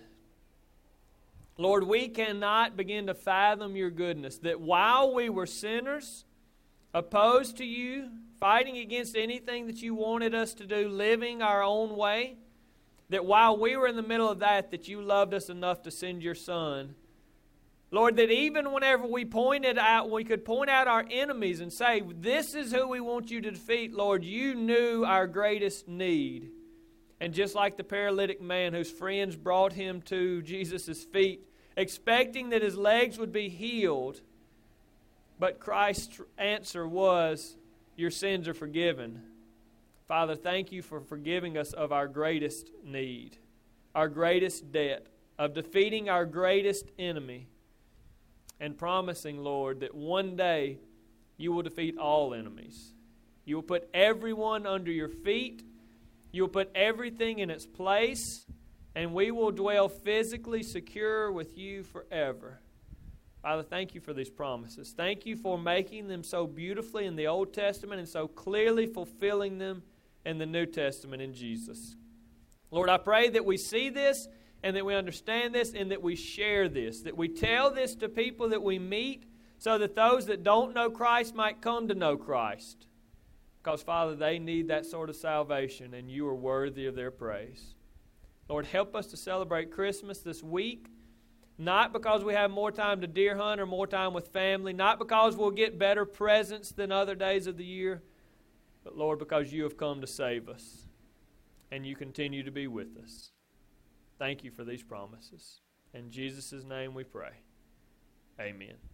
Lord, 1.58 1.86
we 1.86 2.10
cannot 2.10 2.76
begin 2.76 3.08
to 3.08 3.14
fathom 3.14 3.78
your 3.78 3.92
goodness. 3.92 4.40
That 4.40 4.60
while 4.60 5.14
we 5.14 5.30
were 5.30 5.46
sinners, 5.46 6.26
opposed 6.94 7.58
to 7.58 7.66
you, 7.66 8.10
fighting 8.42 8.78
against 8.78 9.16
anything 9.16 9.68
that 9.68 9.82
you 9.82 9.96
wanted 9.96 10.36
us 10.36 10.54
to 10.56 10.66
do, 10.66 10.90
living 10.90 11.42
our 11.42 11.64
own 11.64 11.96
way, 11.96 12.36
that 13.14 13.26
while 13.26 13.56
we 13.56 13.78
were 13.78 13.88
in 13.88 13.96
the 13.96 14.02
middle 14.02 14.28
of 14.28 14.40
that, 14.40 14.72
that 14.72 14.88
you 14.88 15.00
loved 15.00 15.36
us 15.36 15.50
enough 15.50 15.84
to 15.84 15.92
send 15.92 16.24
your 16.24 16.34
son. 16.34 16.96
Lord, 17.92 18.16
that 18.16 18.32
even 18.32 18.72
whenever 18.74 19.06
we 19.06 19.24
pointed 19.24 19.78
out, 19.78 20.10
we 20.10 20.24
could 20.24 20.44
point 20.44 20.72
out 20.72 20.88
our 20.88 21.06
enemies 21.12 21.60
and 21.60 21.72
say, 21.72 22.02
This 22.20 22.56
is 22.56 22.72
who 22.72 22.88
we 22.88 23.00
want 23.00 23.30
you 23.30 23.40
to 23.42 23.52
defeat, 23.52 23.94
Lord, 23.94 24.24
you 24.24 24.56
knew 24.56 25.04
our 25.06 25.28
greatest 25.28 25.88
need. 25.88 26.50
And 27.22 27.36
just 27.36 27.54
like 27.54 27.78
the 27.78 27.84
paralytic 27.84 28.42
man 28.42 28.74
whose 28.74 28.90
friends 28.90 29.36
brought 29.36 29.74
him 29.74 30.02
to 30.04 30.42
Jesus' 30.42 31.04
feet, 31.04 31.46
expecting 31.78 32.50
that 32.50 32.64
his 32.64 32.76
legs 32.76 33.20
would 33.20 33.32
be 33.32 33.48
healed, 33.48 34.22
but 35.38 35.60
Christ's 35.60 36.20
answer 36.40 36.88
was, 36.88 37.58
Your 37.96 38.10
sins 38.10 38.48
are 38.48 38.56
forgiven. 38.56 39.22
Father, 40.08 40.36
thank 40.36 40.72
you 40.72 40.82
for 40.82 41.00
forgiving 41.00 41.58
us 41.58 41.74
of 41.74 41.92
our 41.92 42.08
greatest 42.08 42.72
need, 42.84 43.38
our 43.96 44.10
greatest 44.10 44.72
debt, 44.72 45.08
of 45.40 45.54
defeating 45.54 46.10
our 46.10 46.26
greatest 46.26 46.86
enemy, 47.00 47.48
and 48.60 48.78
promising, 48.78 49.38
Lord, 49.38 49.80
that 49.80 49.96
one 49.96 50.36
day 50.36 50.78
you 51.38 51.52
will 51.52 51.64
defeat 51.64 51.98
all 51.98 52.34
enemies. 52.34 52.94
You 53.46 53.56
will 53.56 53.64
put 53.64 53.90
everyone 53.94 54.66
under 54.66 54.92
your 54.92 55.10
feet, 55.10 55.64
you 56.32 56.44
will 56.44 56.50
put 56.50 56.70
everything 56.76 57.40
in 57.40 57.50
its 57.50 57.66
place, 57.66 58.46
and 58.96 59.14
we 59.14 59.32
will 59.32 59.52
dwell 59.52 59.90
physically 59.90 60.64
secure 60.64 61.32
with 61.32 61.58
you 61.58 61.84
forever. 61.84 62.60
Father, 63.42 63.64
thank 63.64 63.94
you 63.94 64.00
for 64.00 64.14
these 64.14 64.30
promises. 64.30 64.94
Thank 64.96 65.26
you 65.26 65.36
for 65.36 65.58
making 65.58 66.08
them 66.08 66.24
so 66.24 66.48
beautifully 66.48 67.06
in 67.06 67.16
the 67.16 67.28
Old 67.28 67.54
Testament 67.54 68.00
and 68.00 68.08
so 68.08 68.28
clearly 68.28 68.86
fulfilling 68.86 69.58
them 69.58 69.84
in 70.26 70.38
the 70.38 70.46
New 70.46 70.66
Testament 70.66 71.22
in 71.22 71.34
Jesus. 71.34 71.96
Lord, 72.72 72.90
I 72.90 72.98
pray 72.98 73.30
that 73.30 73.46
we 73.46 73.58
see 73.58 73.90
this 73.90 74.28
and 74.64 74.76
that 74.76 74.86
we 74.86 74.96
understand 74.96 75.54
this 75.54 75.74
and 75.74 75.92
that 75.92 76.02
we 76.02 76.16
share 76.16 76.70
this, 76.70 77.02
that 77.02 77.18
we 77.18 77.28
tell 77.28 77.72
this 77.72 77.96
to 77.96 78.10
people 78.10 78.50
that 78.50 78.64
we 78.64 78.80
meet 78.80 79.26
so 79.60 79.78
that 79.78 79.96
those 79.96 80.26
that 80.26 80.44
don't 80.44 80.74
know 80.74 80.90
Christ 80.90 81.36
might 81.36 81.62
come 81.62 81.88
to 81.88 81.96
know 81.96 82.18
Christ. 82.18 82.88
Because, 83.62 83.82
Father, 83.82 84.16
they 84.16 84.40
need 84.40 84.68
that 84.68 84.86
sort 84.86 85.10
of 85.10 85.16
salvation, 85.16 85.94
and 85.94 86.12
you 86.12 86.28
are 86.28 86.36
worthy 86.36 86.86
of 86.86 86.96
their 86.96 87.12
praise. 87.12 87.76
Lord, 88.50 88.66
help 88.66 88.94
us 88.94 89.08
to 89.08 89.18
celebrate 89.18 89.72
Christmas 89.72 90.20
this 90.20 90.44
week, 90.44 90.88
not 91.58 91.94
because 91.94 92.26
we 92.26 92.34
have 92.34 92.52
more 92.52 92.72
time 92.72 93.00
to 93.00 93.08
deer 93.08 93.38
hunt 93.38 93.62
or 93.62 93.66
more 93.66 93.88
time 93.88 94.14
with 94.14 94.28
family, 94.30 94.74
not 94.74 95.00
because 95.00 95.38
we'll 95.38 95.52
get 95.52 95.80
better 95.80 96.04
presents 96.04 96.72
than 96.72 96.92
other 96.92 97.16
days 97.16 97.48
of 97.48 97.56
the 97.56 97.64
year, 97.64 98.04
but, 98.84 98.98
Lord, 98.98 99.20
because 99.20 99.54
you 99.54 99.64
have 99.64 99.78
come 99.78 100.02
to 100.02 100.08
save 100.08 100.50
us, 100.50 100.88
and 101.72 101.86
you 101.86 101.96
continue 101.96 102.44
to 102.44 102.52
be 102.52 102.68
with 102.68 102.98
us. 103.02 103.32
Thank 104.20 104.44
you 104.44 104.52
for 104.52 104.64
these 104.64 104.84
promises. 104.84 105.62
In 105.94 106.12
Jesus' 106.12 106.64
name 106.64 106.94
we 106.94 107.04
pray. 107.04 107.32
Amen. 108.40 108.93